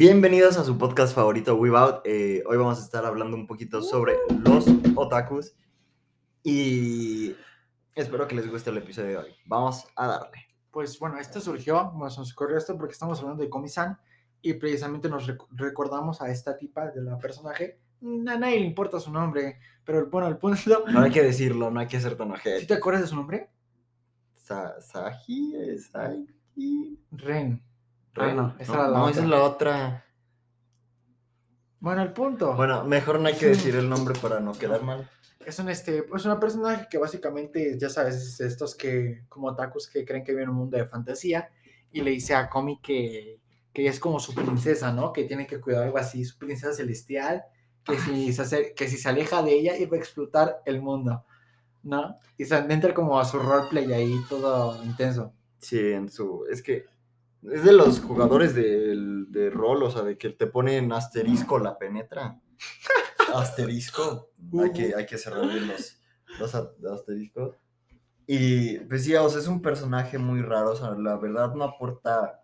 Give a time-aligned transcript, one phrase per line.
[0.00, 2.00] Bienvenidos a su podcast favorito, Weebout.
[2.04, 5.54] Eh, hoy vamos a estar hablando un poquito sobre los otakus
[6.42, 7.34] y
[7.94, 9.34] espero que les guste el episodio de hoy.
[9.46, 10.48] Vamos a darle.
[10.70, 13.98] Pues bueno, esto surgió, nos ocurrió esto porque estamos hablando de Komi-san
[14.42, 17.80] y precisamente nos rec- recordamos a esta tipa de la personaje.
[18.02, 20.84] A nadie le importa su nombre, pero bueno, el punto.
[20.92, 22.66] No hay que decirlo, no hay que ser tan ¿Sí ojete.
[22.66, 23.48] te acuerdas de su nombre?
[24.34, 25.54] Sa Saji,
[25.90, 26.98] Saji.
[27.12, 27.62] Ren.
[28.16, 29.10] Ah, no, esa no, era la no, otra.
[29.10, 30.04] esa es la otra.
[31.80, 32.54] Bueno, el punto.
[32.54, 35.08] Bueno, mejor no hay que decir el nombre para no quedar mal.
[35.44, 39.88] Es un este, pues una personaje que básicamente, ya sabes, es estos que, como otakus
[39.88, 41.50] que creen que viven en un mundo de fantasía,
[41.92, 43.40] y le dice a Komi que,
[43.72, 45.12] que es como su princesa, ¿no?
[45.12, 47.44] Que tiene que cuidar algo así, su princesa celestial,
[47.84, 51.24] que si se, acer- que si se aleja de ella iba a explotar el mundo,
[51.84, 52.16] ¿no?
[52.36, 55.32] Y se entra como a su roleplay ahí todo intenso.
[55.58, 56.44] Sí, en su.
[56.50, 56.86] Es que
[57.52, 61.78] es de los jugadores del- de, rol, o sea, de que te ponen asterisco la
[61.78, 62.40] penetra.
[63.34, 64.30] Asterisco.
[64.62, 66.00] Hay que, hay que cerrar bien los,
[66.38, 67.56] los asteriscos.
[68.26, 71.64] Y pues sí, o sea, es un personaje muy raro, o sea, la verdad no
[71.64, 72.42] aporta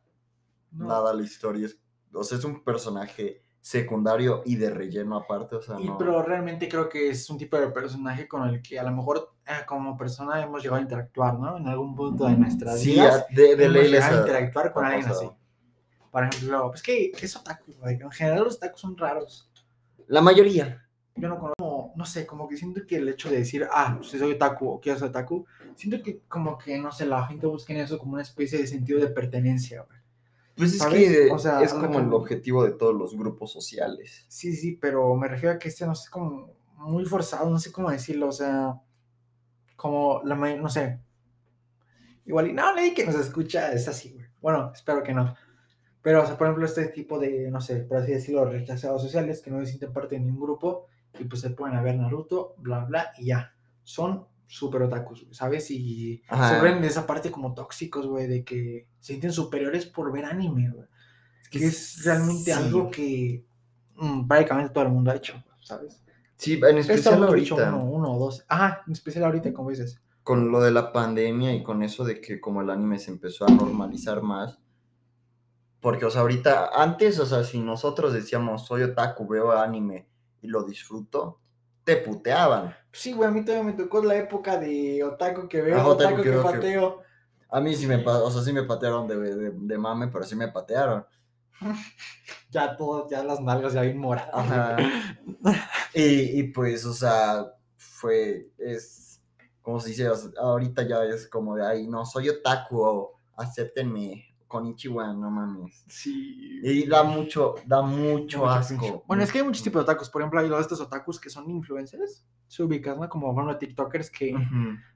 [0.70, 0.86] ¿no?
[0.86, 1.68] nada a la historia.
[2.12, 5.96] o sea, es un personaje secundario y de relleno aparte, o sea, Y, no.
[5.96, 9.30] pero realmente creo que es un tipo de personaje con el que a lo mejor
[9.46, 11.56] eh, como persona hemos llegado a interactuar, ¿no?
[11.56, 13.24] En algún punto de nuestras Sí, vidas.
[13.30, 15.30] a- de, de hemos ley les llegado a interactuar con alguien así.
[16.10, 18.00] Por ejemplo, pues que es otaku, güey.
[18.00, 19.48] En general los otakus son raros.
[20.08, 20.84] La mayoría.
[21.14, 24.10] Yo no conozco, no sé, como que siento que el hecho de decir, ah, pues
[24.10, 27.72] soy otaku o quiero ser otaku, siento que como que, no sé, la gente busca
[27.72, 29.98] en eso como una especie de sentido de pertenencia, güey.
[30.56, 34.26] Pues es que O sea, es como el objetivo de todos los grupos sociales.
[34.28, 37.72] Sí, sí, pero me refiero a que este, no sé, como muy forzado, no sé
[37.72, 38.80] cómo decirlo, o sea,
[39.76, 41.00] como la no sé.
[42.24, 44.26] Igual, y no, nadie que nos escucha es así, güey.
[44.40, 45.34] Bueno, espero que no.
[46.02, 49.40] Pero, o sea, por ejemplo, este tipo de, no sé, por así decirlo, rechazados sociales
[49.40, 50.86] que no se sienten parte de ningún grupo
[51.18, 53.54] y pues se pueden a ver Naruto, bla, bla, y ya.
[53.84, 55.70] Son súper otakus, güey, ¿sabes?
[55.70, 56.50] Y Ajá.
[56.50, 60.26] se ven de esa parte como tóxicos, güey, de que se sienten superiores por ver
[60.26, 60.86] anime, güey.
[61.50, 62.50] Que es realmente sí.
[62.50, 63.46] algo que
[63.96, 66.02] mm, prácticamente todo el mundo ha hecho, ¿sabes?
[66.36, 67.54] Sí, en especial ahorita.
[67.74, 68.44] uno, uno o dos.
[68.46, 70.02] Ajá, en especial ahorita, como dices.
[70.22, 73.46] con lo de la pandemia y con eso de que como el anime se empezó
[73.46, 74.58] a normalizar más.
[75.80, 80.08] Porque, o sea, ahorita, antes, o sea, si nosotros decíamos, soy otaku, veo anime
[80.42, 81.40] y lo disfruto,
[81.84, 82.74] te puteaban.
[82.92, 86.14] Sí, güey, a mí todavía me tocó la época de otaku que veo, Ah, otaku
[86.14, 87.02] otaku que que pateo.
[87.50, 90.36] A mí sí me, o sea, sí me patearon de, de, de mame, pero sí
[90.36, 91.06] me patearon.
[92.50, 94.78] Ya todo, ya las nalgas ya bien moradas.
[95.94, 99.22] Y, y pues, o sea, fue, es,
[99.62, 103.14] como se dice, O sea, ahorita ya es como de, ay, no, soy otaku, o
[103.36, 105.82] acéptenme, con Ichiwan, no mames.
[105.88, 106.60] Sí.
[106.62, 109.02] Y da mucho, da mucho Mucho asco.
[109.06, 110.10] Bueno, es que hay muchos tipos de otakus.
[110.10, 112.22] Por ejemplo, hay los de estos otakus que son influencers.
[112.46, 113.08] Se ubican, ¿no?
[113.08, 114.36] Como bueno, TikTokers que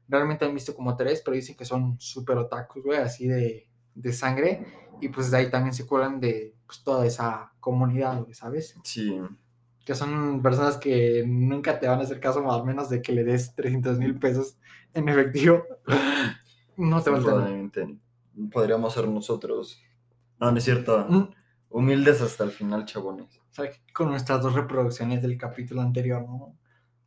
[0.08, 4.12] realmente han visto como tres, pero dicen que son súper otakus, güey, así de, de
[4.12, 4.66] sangre.
[5.00, 8.76] Y pues de ahí también se cuelan de pues, toda esa comunidad, güey, ¿sabes?
[8.84, 9.18] Sí.
[9.86, 13.24] que son personas que nunca te van a hacer caso al menos de que le
[13.24, 14.58] des 300 mil pesos
[14.92, 15.64] en efectivo.
[16.78, 18.06] No te van a.
[18.50, 19.80] Podríamos ser nosotros.
[20.38, 21.06] No, no es cierto.
[21.08, 21.30] Mm,
[21.68, 23.38] Humildes hasta el final, chabones.
[23.38, 26.56] o sea, Con nuestras dos reproducciones del capítulo anterior, ¿no?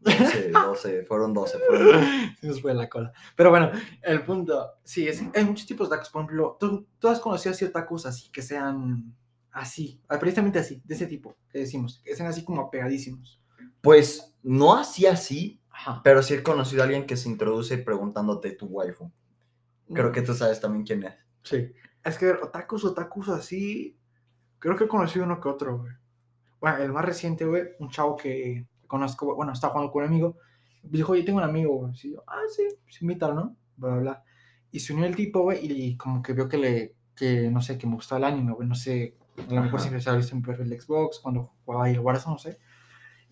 [0.02, 2.36] 12, 12, fueron 12, fueron 12.
[2.40, 3.12] Se nos fue la cola.
[3.36, 6.12] Pero bueno, el punto, sí, es, hay muchos tipos de otakus.
[6.12, 9.14] Por ejemplo, ¿tú, tú has conocido así otakus así, que sean
[9.52, 13.42] así, ah, precisamente así, de ese tipo, que decimos, que sean así como apegadísimos.
[13.82, 16.02] Pues no así así, Ajá.
[16.04, 19.12] pero sí he conocido a alguien que se introduce preguntándote tu waifu.
[19.94, 21.14] Creo que tú sabes también quién es.
[21.44, 21.72] Sí.
[22.04, 23.98] Es que otakus, otakus así.
[24.60, 25.94] Creo que he conocido uno que otro, güey.
[26.60, 30.38] Bueno, el más reciente, güey, un chavo que conozco, bueno, estaba jugando con un amigo.
[30.84, 31.94] Me dijo, oye, tengo un amigo, güey.
[32.04, 33.56] Y yo, ah, sí, pues invítalo, ¿no?
[33.78, 34.24] Bla, bla, bla.
[34.72, 37.78] Y se unió el tipo, güey, y como que vio que le, que no sé,
[37.78, 39.16] que me gustaba el anime, güey, no sé.
[39.38, 42.34] A lo mejor siempre se había visto en de Xbox, cuando jugaba ahí el Warzone,
[42.34, 42.60] no sé.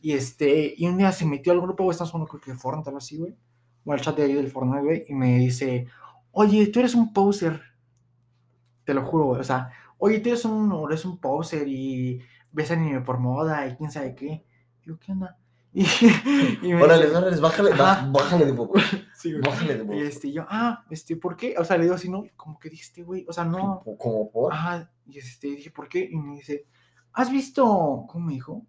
[0.01, 2.89] Y este, y un día se metió al grupo, güey, estamos jugando creo que Fortnite,
[2.89, 3.35] algo así, güey.
[3.85, 5.87] O al chat de ahí del Fortnite, güey, y me dice,
[6.37, 7.61] oye, tú eres un poser.
[8.83, 9.41] Te lo juro, güey.
[9.41, 13.75] O sea, oye, tú eres un, eres un poser y ves anime por moda y
[13.75, 14.45] quién sabe qué.
[14.83, 15.37] Digo, ¿qué onda?
[15.73, 15.83] Y,
[16.63, 18.79] y me Órale, dice, órale, bájale, bájale de poco.
[19.13, 19.43] sí, güey.
[19.43, 19.99] Bájale de Y poco.
[19.99, 21.55] este, yo, ah, este, ¿por qué?
[21.57, 23.83] O sea, le digo así, no, como que dijiste, güey, o sea, no.
[23.97, 24.53] Como por.
[24.53, 26.07] Ajá, y este, dije, ¿por qué?
[26.09, 26.65] Y me dice,
[27.13, 28.65] ¿has visto, cómo me dijo?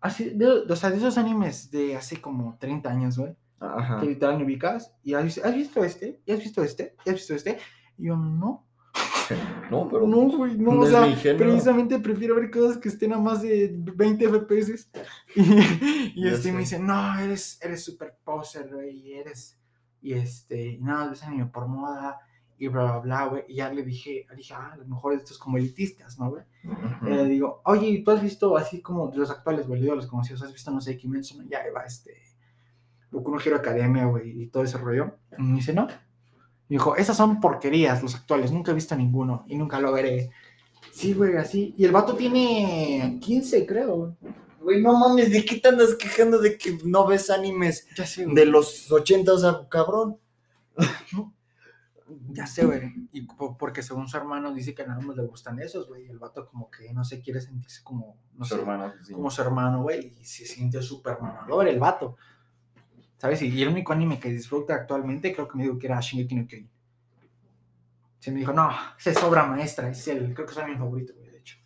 [0.00, 4.00] Así, de, o sea, de esos animes de hace como 30 años, güey Ajá.
[4.00, 6.20] que literal me ubicas y has ¿has visto este?
[6.26, 6.96] ¿Y has visto este?
[7.04, 7.58] ¿Y has visto este?
[7.98, 8.66] Y yo, no.
[9.70, 10.06] No, pero.
[10.06, 11.06] No, güey, no, o sea,
[11.38, 14.90] precisamente prefiero ver cosas que estén a más de 20 FPS.
[15.34, 16.76] Y, y este me sé.
[16.76, 19.58] dice, no, eres, eres super poser, güey, y eres,
[20.02, 22.20] y este, y nada, ves anime por moda,
[22.58, 23.44] y bla, bla, bla, güey.
[23.48, 26.44] Y ya le dije, le dije, ah, a lo mejor estos como elitistas, ¿no, güey?
[26.64, 27.06] Ujú.
[27.06, 29.88] Y le digo, oye, ¿y ¿tú has visto así como los actuales, güey?
[29.88, 31.48] A los conocidos, ¿has visto, no sé, Kimetsu, no?
[31.48, 32.12] Ya, va, este,
[33.12, 35.18] Boku no Hero Academia, güey, y todo ese rollo.
[35.38, 35.86] Y me dice, no.
[36.68, 40.30] Y dijo, esas son porquerías, los actuales, nunca he visto ninguno, y nunca lo veré.
[40.90, 41.74] Sí, güey, así.
[41.78, 44.16] Y el vato tiene 15, creo,
[44.60, 44.82] güey.
[44.82, 48.46] No mames, ¿de qué te andas quejando de que no ves animes Ya sé, de
[48.46, 49.32] los 80?
[49.32, 50.18] O sea, cabrón.
[52.30, 52.80] Ya sé, güey.
[53.12, 56.06] Y po- porque según su hermano dice que nada más le gustan esos, güey.
[56.08, 59.12] El vato como que, no sé, quiere sentirse como, no Su sé, hermano, sí.
[59.14, 60.14] como su hermano, güey.
[60.20, 62.16] Y se siente súper mamador el vato.
[63.22, 63.40] ¿Sabes?
[63.40, 66.44] Y el único anime que disfruta actualmente creo que me dijo que era Shingeki no
[66.48, 66.68] Kyojin.
[68.18, 69.88] Se me dijo, no, esa es obra maestra.
[69.90, 71.56] Es el, creo que es mi favorito, de hecho.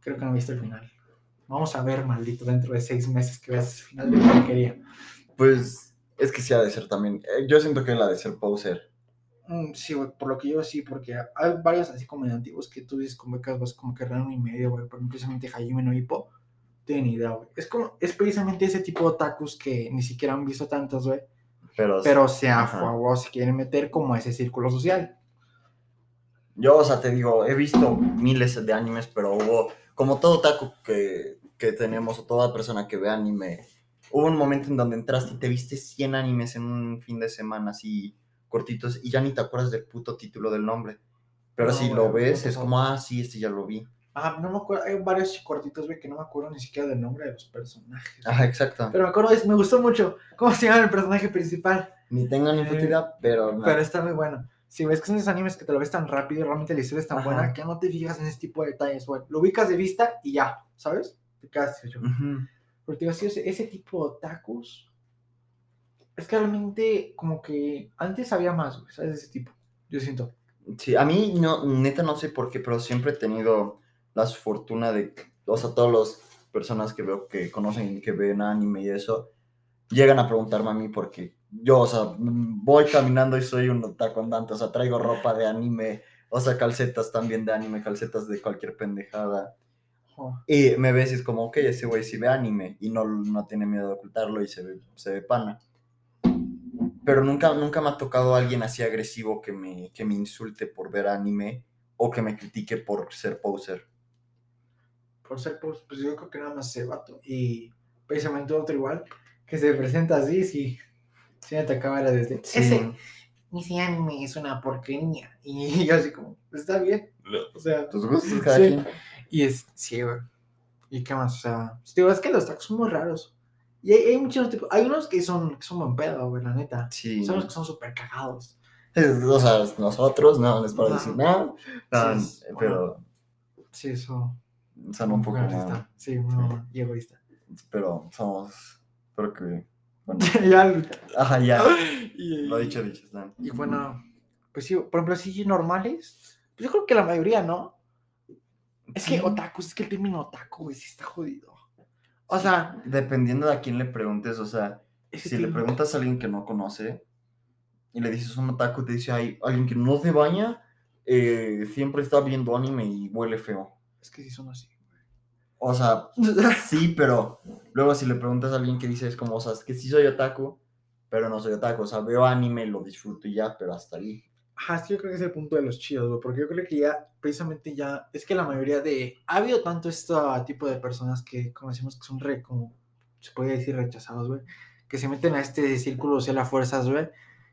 [0.00, 0.92] Creo que no he visto el final.
[1.48, 4.78] Vamos a ver, maldito, dentro de seis meses que veas el final de porquería.
[5.38, 7.22] Pues es que sí ha de ser también.
[7.34, 8.90] eh, Yo siento que él ha de ser poser.
[9.48, 12.68] Mm, sí, güey, por lo que yo sí, porque hay varios así como de antiguos
[12.68, 15.48] que tú dices como que vas como que raro y medio, güey, por ejemplo, precisamente
[15.48, 16.28] Hajime no Hippo,
[16.84, 17.48] tienen idea, güey.
[17.56, 21.20] Es como, es precisamente ese tipo de otakus que ni siquiera han visto tantos, güey,
[21.76, 22.80] Pero, pero se a Ajá.
[22.80, 25.18] favor se quieren meter como a ese círculo social.
[26.56, 30.74] yo, o sea, te digo, he visto miles de animes, pero hubo, como todo taco
[30.84, 33.66] que, que tenemos, o toda persona que ve anime,
[34.12, 37.28] hubo un momento en donde entraste y te viste 100 animes en un fin de
[37.28, 38.16] semana así
[38.48, 40.98] cortitos y ya ni te acuerdas del puto título del nombre.
[41.56, 43.84] Pero No, si lo ves, es como, ah, sí, este ya lo vi.
[44.14, 47.00] Ah, no me acuerdo, hay varios cortitos, güey, que no me acuerdo ni siquiera del
[47.00, 48.24] nombre de los personajes.
[48.26, 48.88] Ajá, exacto.
[48.92, 50.18] Pero me acuerdo, es- me gustó mucho.
[50.36, 51.92] ¿Cómo se llama el personaje principal?
[52.10, 53.64] Ni tengo ni puta idea, pero no.
[53.64, 54.48] Pero está muy bueno.
[54.68, 56.80] Si ves que son esos animes que te lo ves tan rápido y realmente la
[56.80, 57.26] historia es tan Ajá.
[57.28, 59.22] buena que no te fijas en ese tipo de detalles, güey.
[59.28, 61.18] Lo ubicas de vista y ya, ¿sabes?
[61.40, 62.00] Te quedas hecho.
[62.00, 62.38] Ujú.
[62.84, 64.90] Porque te digo, sí, ese, ese tipo de otakus
[66.16, 69.10] es que realmente como que antes había más, güey, ¿sabes?
[69.12, 69.52] De ese tipo.
[69.88, 70.34] Yo siento.
[70.78, 73.80] Sí, a mí no, neta no sé por qué, pero siempre he tenido
[74.14, 75.14] la fortuna de,
[75.46, 79.30] o sea, todas las personas que veo que conocen, que ven anime y eso,
[79.90, 84.20] llegan a preguntarme a mí porque yo, o sea, voy caminando y soy un otaku
[84.20, 88.40] andante, o sea, traigo ropa de anime, o sea, calcetas también de anime, calcetas de
[88.40, 89.56] cualquier pendejada.
[90.16, 93.04] Oh, Y me ves y es como, ok, ese güey sí ve anime y no,
[93.04, 95.60] no tiene miedo de ocultarlo y se ve, se ve pana.
[97.04, 100.90] Pero nunca, nunca me ha tocado alguien así agresivo que me, que me insulte por
[100.90, 101.64] ver anime
[101.96, 103.86] o que me critique por ser poser.
[105.34, 107.18] Por ser, pues, pues yo creo que nada más ese vato.
[107.24, 107.72] Y
[108.06, 109.02] precisamente otro igual,
[109.46, 110.78] que se presenta así, sí.
[111.40, 112.36] Sí, atacaba era desde...
[112.36, 112.92] Ese,
[113.52, 115.36] ese anime es una porquería.
[115.42, 117.10] Y yo así como, está bien.
[117.52, 118.62] O sea, tus gustos cada Sí.
[118.68, 118.86] quien.
[119.28, 120.18] Y es, sí, güey.
[120.90, 121.34] ¿Y qué más?
[121.34, 123.34] O sea, pues, digo, es que los tacos son muy raros.
[123.82, 126.54] Y hay, hay muchos tipos, hay unos que son, que son buen pedo, güey, la
[126.54, 126.88] neta.
[126.92, 127.24] Sí.
[127.24, 128.56] Son los que son súper cagados.
[128.94, 131.52] Es- O sea, nosotros no les puedo decir nada,
[131.90, 132.98] no, Sí, es- pero
[133.72, 134.32] Sí, eso.
[134.92, 136.18] Son un poco más, Sí,
[136.72, 137.20] y egoísta.
[137.70, 138.80] pero somos,
[139.14, 139.66] creo que,
[140.04, 140.82] bueno, ya,
[141.16, 141.62] ajá, ya,
[142.16, 143.32] y, lo dicho, dicho está.
[143.38, 144.02] Y bueno,
[144.52, 146.40] pues sí, por ejemplo, así normales.
[146.56, 147.76] Pues yo creo que la mayoría, ¿no?
[148.94, 151.52] Es que otaku, es que el término otaku, güey, sí está jodido.
[152.26, 154.82] O sea, Dependiendo de a quién le preguntes, o sea,
[155.12, 157.02] si le preguntas a alguien que no conoce
[157.92, 160.62] y le dices un otaku, te dice, ay, alguien que no se baña,
[161.06, 163.73] eh, siempre está viendo anime y huele feo.
[164.04, 164.68] Es que sí son así.
[165.58, 166.10] O sea,
[166.68, 167.40] sí, pero
[167.72, 169.88] luego si le preguntas a alguien que dice, es como, o sea, es que sí
[169.88, 170.58] soy otaku,
[171.08, 174.22] pero no soy otaku, o sea, veo anime, lo disfruto y ya, pero hasta ahí.
[174.56, 176.48] Ajá, es que yo creo que es el punto de los chidos, güey, porque yo
[176.48, 180.14] creo que ya, precisamente ya, es que la mayoría de, ha habido tanto este
[180.46, 182.74] tipo de personas que conocemos que son re, como,
[183.20, 184.40] se puede decir rechazados, güey,
[184.86, 187.08] que se meten a este círculo social a fuerzas, güey,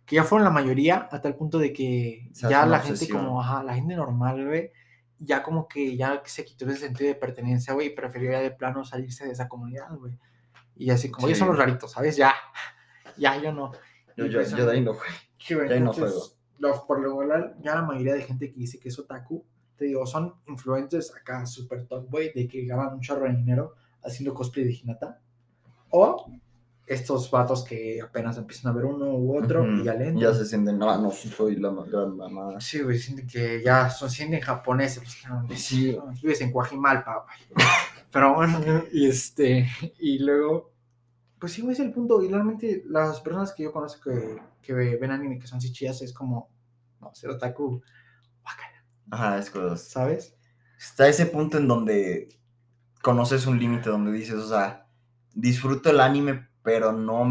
[0.06, 3.20] que ya fueron la mayoría, hasta el punto de que Se ya la gente obsesión.
[3.20, 4.72] como, ajá, la gente normal, güey,
[5.24, 8.52] ya como que ya se quitó ese sentido de pertenencia, güey, y prefirió ya de
[8.52, 10.18] plano salirse de esa comunidad, güey.
[10.76, 12.16] Y así como, ellos son los raritos, ¿sabes?
[12.18, 12.34] Ya,
[13.18, 13.72] ya, yo no.
[14.18, 15.10] Yo, yo, yo de ahí no, güey.
[15.38, 16.22] Sí, güey, no juego.
[16.60, 19.46] lo- por lo general, ya la mayoría de gente que dice que es otaku,
[19.78, 23.76] te digo, son influencers acá super top, güey, de que ganan un chorro de dinero
[24.04, 25.20] haciendo cosplay de Hinata.
[25.90, 26.26] O
[26.88, 29.72] estos vatos que apenas empiezan a ver uno u otro Ujú.
[29.82, 30.18] y ya leen.
[30.18, 32.60] Ya se sienten, no, no, sí soy la gran mamá.
[32.60, 35.04] Sí, güey, sienten que ya son sienten japoneses.
[35.48, 35.96] Pues Sí.
[35.96, 37.68] No, Vives en Coajimalpa, güey.
[38.12, 38.60] Pero bueno,
[38.92, 39.68] y este,
[40.00, 40.74] y luego,
[41.40, 42.22] pues sí, güey, es el punto.
[42.22, 45.72] Y realmente las personas que yo conozco que, que ve- ven anime que son así
[45.72, 46.50] chidas es como,
[47.00, 47.82] no, ser otaku,
[48.44, 48.84] guácala.
[49.12, 50.36] Ajá, es que ¿sabes?
[50.78, 52.28] está ese punto en donde
[53.02, 54.88] conoces un límite donde dices, o sea,
[55.34, 57.26] disfruto el anime, pero no,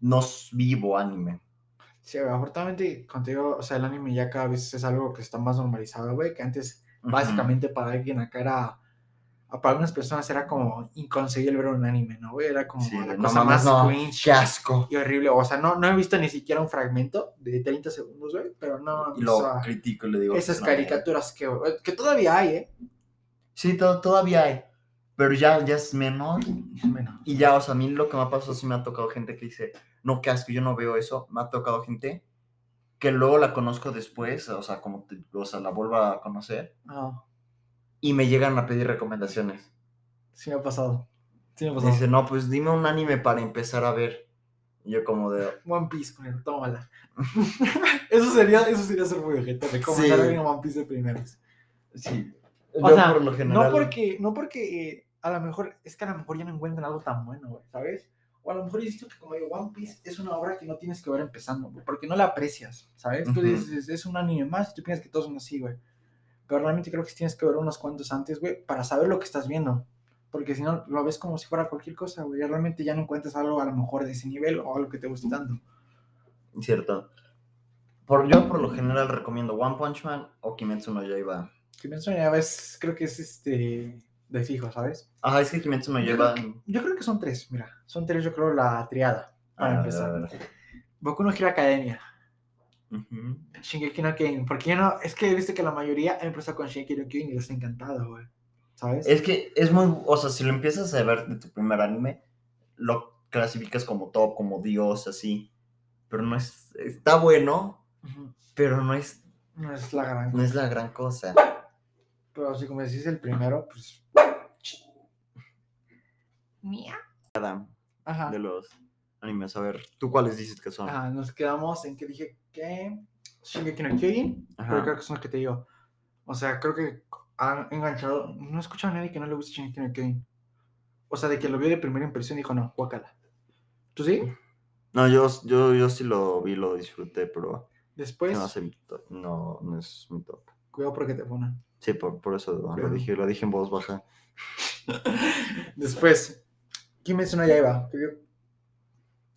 [0.00, 0.20] no
[0.52, 1.40] vivo anime.
[2.00, 5.56] Sí, afortunadamente contigo, o sea, el anime ya cada vez es algo que está más
[5.56, 7.10] normalizado, güey, que antes Ujú.
[7.10, 8.80] básicamente para alguien acá era,
[9.48, 12.46] para algunas personas era como inconcebible ver un anime, ¿no, güey?
[12.48, 14.86] Era como Sí, la no cosa más no, cringe qué asco.
[14.90, 15.30] y horrible.
[15.30, 18.78] O sea, no, no he visto ni siquiera un fragmento de 30 segundos, güey, pero
[18.78, 20.36] no, Y lo o sea, critico le digo.
[20.36, 20.76] esas mierda.
[20.76, 21.48] caricaturas que,
[21.82, 22.70] que todavía hay, ¿eh?
[23.54, 24.64] Sí, to- todavía hay.
[25.16, 26.40] Pero ya, ya es menor.
[27.24, 29.08] Y ya, o sea, a mí lo que me ha pasado, sí me ha tocado
[29.08, 31.26] gente que dice, no, qué asco, yo no veo eso.
[31.30, 32.22] Me ha tocado gente
[32.98, 36.74] que luego la conozco después, o sea, como, te- o sea, la vuelvo a conocer.
[36.84, 37.26] no,
[38.00, 39.72] Y me llegan a pedir recomendaciones.
[40.34, 41.08] sí me ha pasado.
[41.54, 41.92] Sí me ha pasado.
[41.92, 44.28] dice, no, pues dime un anime para empezar a ver.
[44.84, 46.88] Y yo como de, One Piece, con tómala.
[48.10, 50.10] eso sería, eso sería ser muy ojete, de cómo Sí.
[50.10, 51.38] alguien One Piece de primeros.
[51.94, 52.32] sí.
[52.78, 53.64] O yo sea, por lo general...
[53.64, 56.54] No porque, no porque eh, a lo mejor, es que a lo mejor ya no
[56.54, 58.08] encuentran algo tan bueno, güey, ¿sabes?
[58.42, 60.66] O a lo mejor yo siento que como digo, One Piece es una obra que
[60.66, 63.24] no tienes que ver empezando, güey, porque no la aprecias, ¿sabes?
[63.24, 63.42] Tú Ujú.
[63.42, 65.76] dices, es un anime más y tú piensas que todos son así, güey.
[66.46, 69.24] Pero realmente creo que tienes que ver unos cuantos antes, güey, para saber lo que
[69.24, 69.84] estás viendo.
[70.30, 72.40] Porque si no, lo ves como si fuera cualquier cosa, güey.
[72.40, 75.08] Realmente ya no encuentras algo a lo mejor de ese nivel o algo que te
[75.08, 75.54] guste tanto.
[76.60, 77.10] Cierto.
[78.06, 81.50] Por, yo por lo general recomiendo One Punch Man o Kimetsu no Yaiba.
[81.80, 85.10] Kimetsu no Yaiba es, creo que es este, de fijo, ¿sabes?
[85.22, 86.34] Ajá, es que Kimetsu no Yo Yaiba...
[86.34, 87.70] creo, yo creo que son tres, mira.
[87.86, 90.10] Son tres, yo creo, la triada, para Ah, empezar.
[90.10, 90.30] a ver.
[91.00, 92.00] Boku no Hero Academia,
[92.90, 93.38] Ujú.
[93.62, 96.56] Shingeki no Kyojin, porque yo no, es que he visto que la mayoría ha empezado
[96.56, 98.26] con Shingeki no Kyojin y les ha encantado, güey,
[98.74, 99.06] ¿sabes?
[99.06, 102.22] Es que es muy, o sea, si lo empiezas a ver de tu primer anime,
[102.76, 105.52] lo clasificas como top, como Dios, así.
[106.08, 107.84] Pero no es, está bueno,
[108.54, 109.22] pero no es,
[109.56, 111.34] No es la gran no cosa, es la gran cosa.
[112.36, 114.04] Pero así como decís el primero, pues...
[116.60, 116.96] Mía.
[118.04, 118.30] Ajá.
[118.30, 118.68] De los
[119.20, 120.88] animes, a ver, ¿tú cuáles dices que son?
[120.88, 122.98] Ajá, nos quedamos en que dije que
[123.42, 124.70] Shingeki no Kyojin, Ajá.
[124.70, 125.66] pero creo que son los que te digo.
[126.24, 127.04] O sea, creo que
[127.36, 128.34] han enganchado.
[128.34, 130.26] No he escuchado a nadie que no le guste Shingeki no Kyojin.
[131.08, 133.16] O sea, de que lo vio de primera impresión y dijo, no, guácala.
[133.94, 134.22] ¿Tú sí?
[134.92, 138.48] No, yo, yo, yo sí lo vi, lo disfruté, pero Después, no,
[139.10, 140.42] no, no es mi top.
[140.70, 141.62] cuidado porque te ponen.
[141.78, 144.02] Sí, por, por eso lo dije, lo dije en voz baja.
[145.76, 146.44] Después,
[147.08, 147.88] no Yaiba.
[147.90, 148.08] que yo-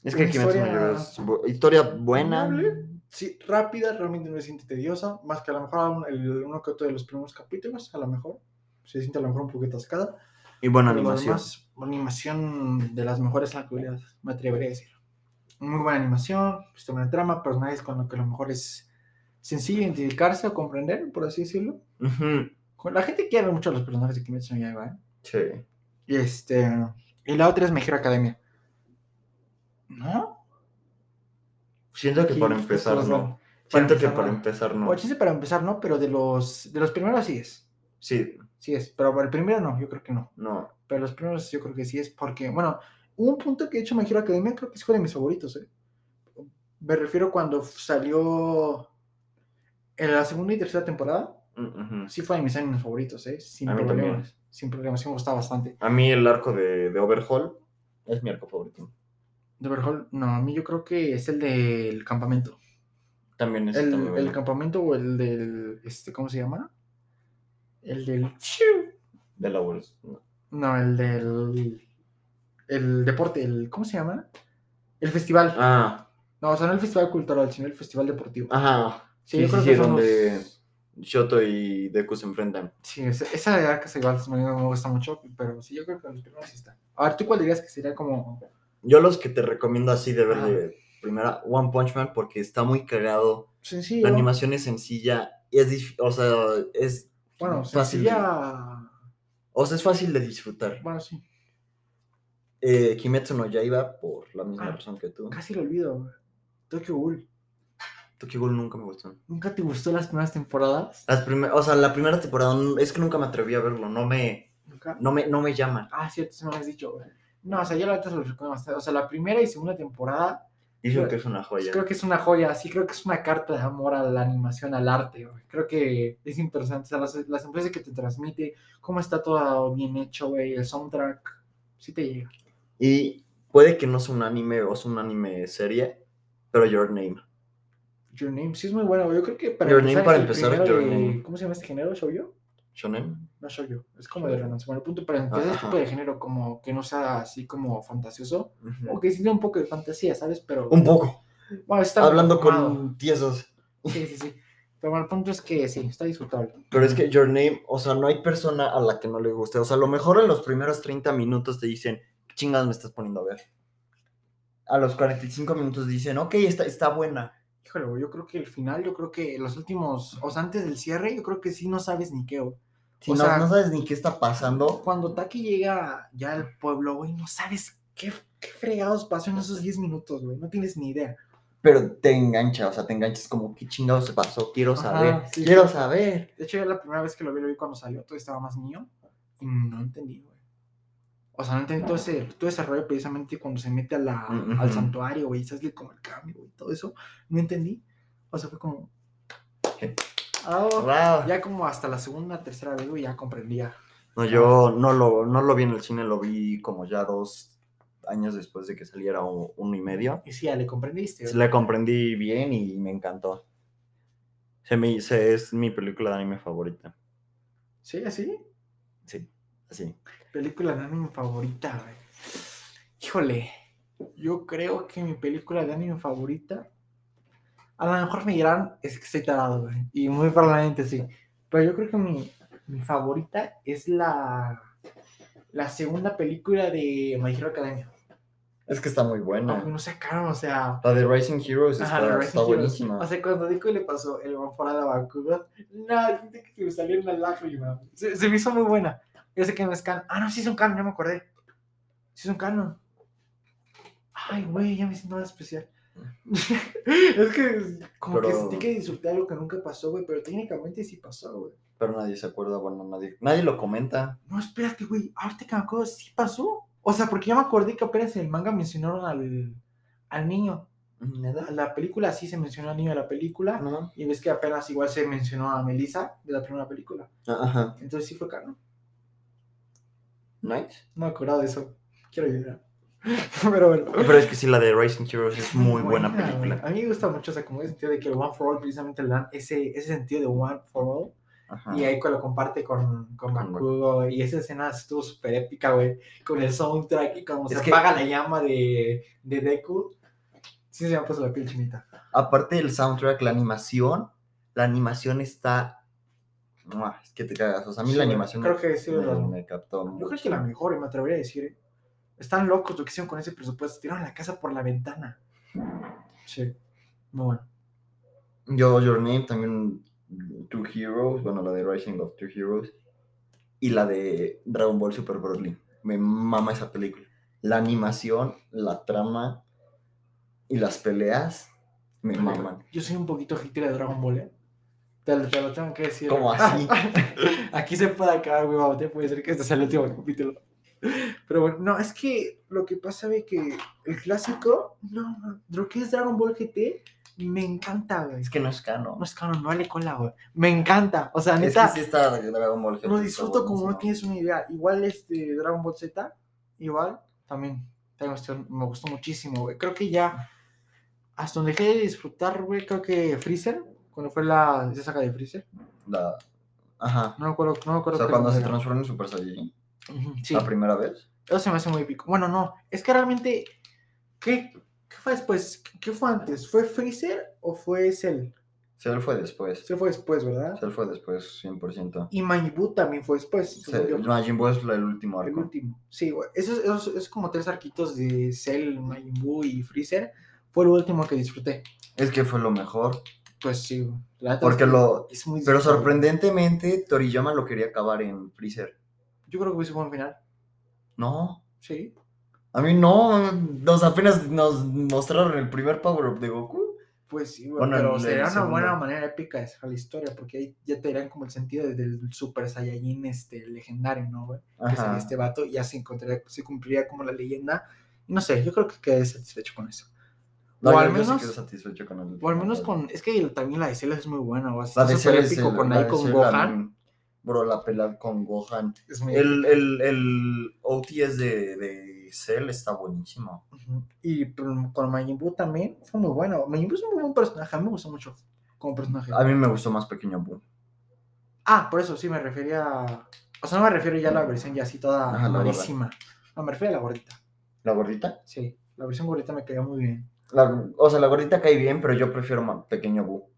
[0.03, 0.91] Es que Kimetsu no historia- Yaiba
[1.45, 2.75] es historia buena.
[3.09, 5.19] Sí, rápida, realmente no se siente tediosa.
[5.23, 8.07] Más que a lo mejor el, uno que otro de los primeros capítulos, a lo
[8.07, 8.37] mejor.
[8.83, 10.15] Se siente a lo mejor un poquito atascada.
[10.61, 11.37] Y buena Pero animación.
[11.81, 14.89] animación de las mejores en la actualidad, me atrevería a decir.
[15.59, 18.88] Muy buena animación, pues, buena trama, personajes con lo que a lo mejor es
[19.49, 21.81] sencillo identificarse o comprender, por así decirlo.
[21.99, 24.97] La gente quiere mucho a los personajes de Kimetsu no Yaiba, ¿eh?
[25.23, 25.39] Sí.
[26.05, 26.71] Y este.
[27.25, 28.39] Y la otra es Hero Academia.
[29.87, 30.45] ¿No?
[31.93, 33.39] Siento que para es empezar no.
[33.67, 34.87] Siento que para empezar no.
[35.17, 37.67] Para empezar, no, pero de los, de los primeros sí es.
[37.97, 38.89] Sí, Sí es.
[38.89, 40.31] Pero para el primero no, yo creo que no.
[40.35, 40.69] no.
[40.87, 42.79] Pero los primeros yo creo que sí es porque, bueno,
[43.15, 45.67] un punto que de hecho Hero Academia creo que sí fue de mis favoritos, ¿eh?
[46.81, 48.89] Me refiero cuando salió
[49.99, 51.65] en la segunda y tercera temporada, Mm,
[52.03, 52.09] ujú.
[52.09, 53.39] sí fue de mis animes favoritos, ¿eh?
[53.41, 53.87] Sin problemas.
[53.97, 54.23] también.
[54.49, 55.75] Sin problemas, sí me gustaba bastante.
[55.79, 57.57] A mí el arco de, de Overhaul
[58.05, 58.89] es mi arco favorito.
[59.59, 62.57] De Overhaul, no, a mí yo creo que es el del campamento.
[63.35, 66.71] También es El, muy el campamento o el del, este, ¿cómo se llama?
[67.81, 68.31] El del...
[69.37, 69.95] de la Wars.
[70.03, 70.21] no.
[70.51, 71.87] No, el del...
[72.67, 74.27] El deporte, el, ¿cómo se llama?
[74.99, 75.53] El festival.
[75.57, 76.07] Ah,
[76.41, 78.47] No, o sea, no el festival cultural, sino el festival deportivo.
[78.53, 79.05] ajá.
[79.29, 80.43] Sí, Sí, yo sí, creo sí, que son donde
[80.97, 82.73] Shoto y Deku se enfrentan.
[82.81, 86.21] Sí, esa, de Arcas igual no me gusta mucho, pero sí, yo creo que los
[86.23, 86.77] primeros sí están.
[86.95, 88.41] A ver, ¿tú cuál dirías que sería como...
[88.81, 90.47] Yo los que te recomiendo así de ver Ajá.
[90.47, 93.49] de primera, One Punch Man, porque está muy cagado.
[93.61, 94.07] Sencillo.
[94.07, 95.29] La animación es sencilla.
[95.51, 96.33] Y es, dif- o sea,
[96.73, 97.99] es Bueno, fácil.
[98.01, 98.89] sencilla...
[99.53, 100.81] o sea, es fácil de disfrutar.
[100.81, 101.23] Bueno, sí.
[102.61, 104.71] Eh, Kimetsu no Yaiba, por la misma Ah.
[104.71, 105.29] razón que tú.
[105.29, 106.09] Casi lo olvido, güey.
[106.67, 107.27] Tokyo Ghoul.
[108.19, 109.15] Tokyo Ghoul nunca me gustó.
[109.27, 111.05] ¿Nunca te gustó las primeras temporadas?
[111.07, 114.05] Las primer- o sea, la primera temporada es que nunca me atreví a verlo, no
[114.05, 114.95] me, ¿Nunca?
[114.99, 115.87] no me, no me llaman.
[115.91, 117.05] Ah, cierto, se me lo has dicho, güey.
[117.43, 118.77] No, o sea, yo la verdad se lo recomiendo bastante.
[118.77, 120.45] O sea, la primera y segunda temporada
[120.81, 121.71] Dicen Creo- que es una joya.
[121.73, 122.55] creo que es una joya.
[122.55, 125.43] Sí, creo que es una carta de amor a la animación, al arte, güey.
[125.47, 126.85] Creo que es interesante.
[126.85, 130.53] O sea, las, las empresas que te transmite, cómo está todo bien hecho, güey.
[130.53, 131.19] El soundtrack,
[131.77, 132.29] sí te llega.
[132.79, 136.01] Y puede que no sea un anime o sea un anime serie,
[136.49, 137.17] pero Your Name.
[138.19, 139.11] Your Name, sí es muy bueno.
[139.13, 141.23] Yo creo que para Your Name, empezar, para es el empezar, Your de- Name.
[141.23, 141.93] ¿Cómo se llama este género?
[141.93, 142.33] ¿Shoujo?
[142.73, 143.29] Shonen.
[143.41, 144.65] No shoujo, es como de romance.
[144.65, 145.67] Bueno, el punto para empezar este Ajá.
[145.67, 148.53] tipo de género como que no sea así como fantasioso,
[148.89, 150.39] o que sí tiene un poco de fantasía, ¿sabes?
[150.41, 151.23] Pero Un poco.
[151.67, 153.45] bueno, está Hablando con tiesos.
[153.85, 154.33] Sí, sí, sí.
[154.79, 156.53] Pero bueno, el punto es que sí, está disfrutable.
[156.71, 159.31] Pero es que Your Name, o sea, no hay persona a la que no le
[159.33, 159.59] guste.
[159.59, 162.71] O sea, a lo mejor en los primeros 30 minutos te dicen, ¿qué chingados me
[162.71, 163.41] estás poniendo a ver?
[164.67, 167.33] A los 45 minutos dicen, ok, está, está buena.
[167.69, 170.75] Híjole, yo creo que el final, yo creo que los últimos, o sea, antes del
[170.77, 172.55] cierre, yo creo que sí no sabes ni qué, güey.
[172.99, 176.57] Si O no, sea- no sabes ni qué está pasando, Cuando Taki llega ya al
[176.57, 180.37] pueblo, güey, no sabes qué, qué fregados pasó en esos 10 minutos, güey.
[180.37, 181.15] No tienes ni idea.
[181.61, 184.51] pero te engancha, o sea, te enganchas como, ¿qué chingados se pasó?
[184.53, 185.73] Quiero Ajá, saber, sí, quiero sí.
[185.73, 186.33] saber.
[186.37, 188.39] De hecho, yo la primera vez que lo vi, lo vi cuando salió, todo estaba
[188.39, 188.87] más niño
[189.41, 190.25] y no entendí.
[191.39, 194.25] O sea, no entendí todo ese, todo ese rollo precisamente cuando se mete a la,
[194.59, 196.93] al santuario, güey, y se hace como el cambio, güey, todo eso.
[197.29, 197.81] No entendí.
[198.29, 198.89] O sea, fue como...
[200.45, 201.27] Ah, Wow.
[201.27, 203.73] ya como hasta la segunda, tercera vez, güey, ya comprendía.
[204.17, 207.57] No, yo no lo, no lo vi en el cine, lo vi como ya dos
[208.07, 210.21] años después de que saliera o uno y medio.
[210.25, 211.27] Y sí, ya le comprendiste.
[211.27, 211.37] Sí.
[211.37, 213.45] La comprendí bien y me encantó.
[214.63, 216.95] Se me, se- es mi película de anime favorita.
[217.81, 218.35] Sí, así.
[219.05, 219.27] Sí,
[219.69, 219.95] así.
[220.31, 221.95] Película de anime favorita, güey.
[223.01, 223.51] Híjole,
[224.15, 226.67] yo creo que mi película de anime favorita.
[227.77, 229.75] A lo mejor me dirán, es que estoy tarado, güey.
[229.93, 231.07] Y muy probablemente sí.
[231.49, 232.31] Pero yo creo que mi,
[232.67, 234.61] mi favorita es la.
[235.51, 237.89] La segunda película de My Hero Academia.
[238.67, 239.53] Es que está muy buena.
[239.53, 240.79] Aunque no sacaron, o sea.
[240.83, 242.47] La de Rising Heroes Ajá, está, la está Rising Heroes.
[242.47, 242.97] buenísima.
[242.99, 245.97] O sea, cuando Dico le pasó el Vaporada a Bakugo, no,
[246.55, 247.81] que me salió una lágrima.
[247.95, 249.01] Se, se me hizo muy buena.
[249.35, 250.03] Yo sé que no es canon.
[250.09, 251.23] Ah, no, sí es un canon, ya me acordé.
[252.13, 252.77] Sí es un canon.
[254.13, 255.67] Ay, güey, ya me siento más especial.
[256.25, 260.97] es que como que sentí que disfruté algo que nunca pasó, güey, pero técnicamente sí
[260.97, 261.53] pasó, güey.
[261.77, 264.19] Pero nadie se acuerda, bueno, nadie, nadie lo comenta.
[264.27, 266.65] No, espérate, güey, ahorita que me acuerdo, sí pasó.
[266.81, 269.55] O sea, porque ya me acordé que apenas en el manga mencionaron al,
[270.09, 270.67] al niño.
[270.99, 271.49] ¿Nada?
[271.51, 273.91] La película sí se mencionó al niño de la película.
[273.95, 277.09] Y ves que apenas igual se mencionó a Melissa de la primera película.
[277.25, 277.77] Ajá.
[277.79, 278.57] Entonces sí fue canon.
[280.41, 280.87] Nice.
[280.95, 281.75] No me acordaba de eso.
[282.11, 282.61] Quiero llorar.
[283.51, 283.91] Pero bueno.
[283.93, 286.59] Pero es que sí, la de Rising Heroes es muy buena película.
[286.63, 288.47] A mí me gusta mucho, o sea, como ese sentido de que el One for
[288.55, 291.11] All precisamente le dan ese, ese sentido de One for All.
[291.51, 291.75] Ajá.
[291.75, 294.07] Y ahí lo comparte con, con Bakugo.
[294.07, 295.99] Y esa escena estuvo súper épica, güey.
[296.25, 297.19] Con el soundtrack y
[297.51, 299.91] Es se que- apaga la llama de, de Deku.
[300.69, 301.85] Sí se me puso la piel chinita.
[302.13, 304.09] Aparte del soundtrack, la animación,
[304.53, 305.78] la animación está...
[306.75, 306.99] ¡mua!
[307.03, 307.65] Es que te cagas.
[307.67, 309.97] O sea, a mí Sí, la animación creo me, que sí, me- lo- me captó
[309.99, 311.43] Yo creo que la mejor, y me atrevería a decir.
[311.45, 311.57] ¿eh?
[312.17, 313.79] Están locos lo que hicieron con ese presupuesto.
[313.79, 315.19] Tiraron la casa por la ventana.
[316.25, 316.53] Sí.
[317.11, 317.41] Muy bueno.
[318.47, 319.83] Yo, Your Name, también
[320.49, 322.73] Two Heroes, bueno, la de Rising of Two Heroes.
[323.59, 325.57] Y la de Dragon Ball Super Broly.
[325.83, 327.05] Me mama esa película.
[327.41, 329.43] La animación, la trama
[330.47, 331.49] y las peleas
[332.01, 332.63] me maman.
[332.71, 334.31] Yo soy un poquito hater de Dragon Ball, ¿eh?
[335.09, 336.09] Te lo, te lo tengo que decir.
[336.09, 336.67] ¿Cómo así?
[337.51, 338.89] Aquí se puede acabar, güey.
[338.89, 340.39] Puede ser que este sea el último capítulo.
[341.27, 345.79] Pero bueno, no, es que lo que pasa es que el clásico, no, lo que
[345.79, 346.83] es Dragon Ball GT,
[347.25, 348.21] me encanta, güey.
[348.21, 348.97] Es que no es canon.
[348.97, 350.11] No es canon, no vale cola, güey.
[350.35, 351.11] Me encanta.
[351.13, 352.77] O sea, Es que neta, sí está Dragon Ball.
[352.77, 353.79] GT, lo disfruto como no buenísimo.
[353.79, 354.45] tienes una idea.
[354.49, 356.15] Igual este Dragon Ball Z,
[356.59, 357.61] igual, también,
[357.99, 359.57] gustó- me gustó muchísimo, güey.
[359.57, 360.29] Creo que ya,
[361.15, 363.61] hasta donde dejé de disfrutar, güey, creo que Freezer,
[363.99, 365.45] cuando fue la esa saga de Freezer,
[365.87, 366.15] La...
[366.77, 367.15] Ajá.
[367.19, 367.97] no me acuerdo, no me O acuerdo.
[367.97, 369.53] sea, qué cuando se transforma en Super Saiyajin.
[370.23, 371.09] Sí, La primera vez.
[371.27, 372.05] eso se me hace muy épico.
[372.07, 373.43] Bueno, no, es que realmente,
[374.19, 374.53] ¿qué,
[374.87, 375.61] qué fue después?
[375.81, 376.49] ¿Qué, fue antes?
[376.49, 378.29] ¿Fue Freezer o fue Cell?
[378.77, 379.65] Cell fue después.
[379.67, 380.57] Cell fue después, ¿verdad?
[380.57, 382.07] Cell fue después, 100%.
[382.11, 383.61] Y Majin Buu también fue después.
[383.65, 383.97] yo.
[383.99, 385.41] Majin Buu es el último El arco.
[385.41, 385.77] último.
[385.89, 386.29] Sí, güey.
[386.33, 390.13] Esos, esos, esos como tres arquitos de Cell, Majin Buu y Freezer
[390.51, 391.61] fue el último que disfruté.
[391.97, 393.01] Es que fue lo mejor.
[393.41, 393.89] Pues sí.
[394.19, 398.77] La Porque es lo- Es muy Pero sorprendentemente, Toriyama lo quería acabar en Freezer.
[399.27, 400.17] Yo creo que hubiese buen final.
[400.97, 401.93] No, Sí.
[402.53, 403.31] a mí no.
[403.31, 406.65] Nos apenas nos mostraron el primer power up de Goku.
[407.07, 407.49] Pues sí.
[407.49, 410.13] Bueno, pero sería una buena manera épica de cerrar la historia.
[410.15, 414.25] Porque ahí ya te dirán como el sentido de- del Super Saiyajin este, legendario, ¿no,
[414.27, 414.39] güey?
[414.69, 415.45] Que sería este vato.
[415.45, 417.63] Ya se, encontraría, se cumpliría como la leyenda.
[418.07, 419.85] No sé, yo creo que quedé satisfecho con eso.
[420.61, 422.19] No, o yo- al yo sí menos- satisfecho con el.
[422.21, 422.87] O al menos con.
[422.89, 424.53] Es que también la de Cell es muy buena.
[424.55, 426.75] O La sea, de está Cell es épico con la ahí de con Gohan.
[427.21, 428.73] Bro, la pelea con Gohan.
[428.87, 433.45] Es muy El, el, el OT es de, de de Cell está buenísimo.
[434.01, 436.45] Y pero con Majin Buu también fue muy bueno.
[436.47, 438.15] Majin Buu es un muy buen personaje, a mí me gustó mucho
[438.57, 439.11] como personaje.
[439.13, 440.41] A mí me gustó más Pequeño Boo.
[441.45, 443.07] Ah, por eso sí me refería a...
[443.43, 445.89] O sea, no me refiero ya a la versión ya así toda la malísima.
[446.35, 447.15] No, me refiero a la gordita.
[447.63, 448.21] ¿La gordita?
[448.25, 450.09] Sí, la versión gordita me cayó muy bien.
[450.31, 453.29] La- o sea, la gordita cae bien, pero yo prefiero ma- Pequeño Boo.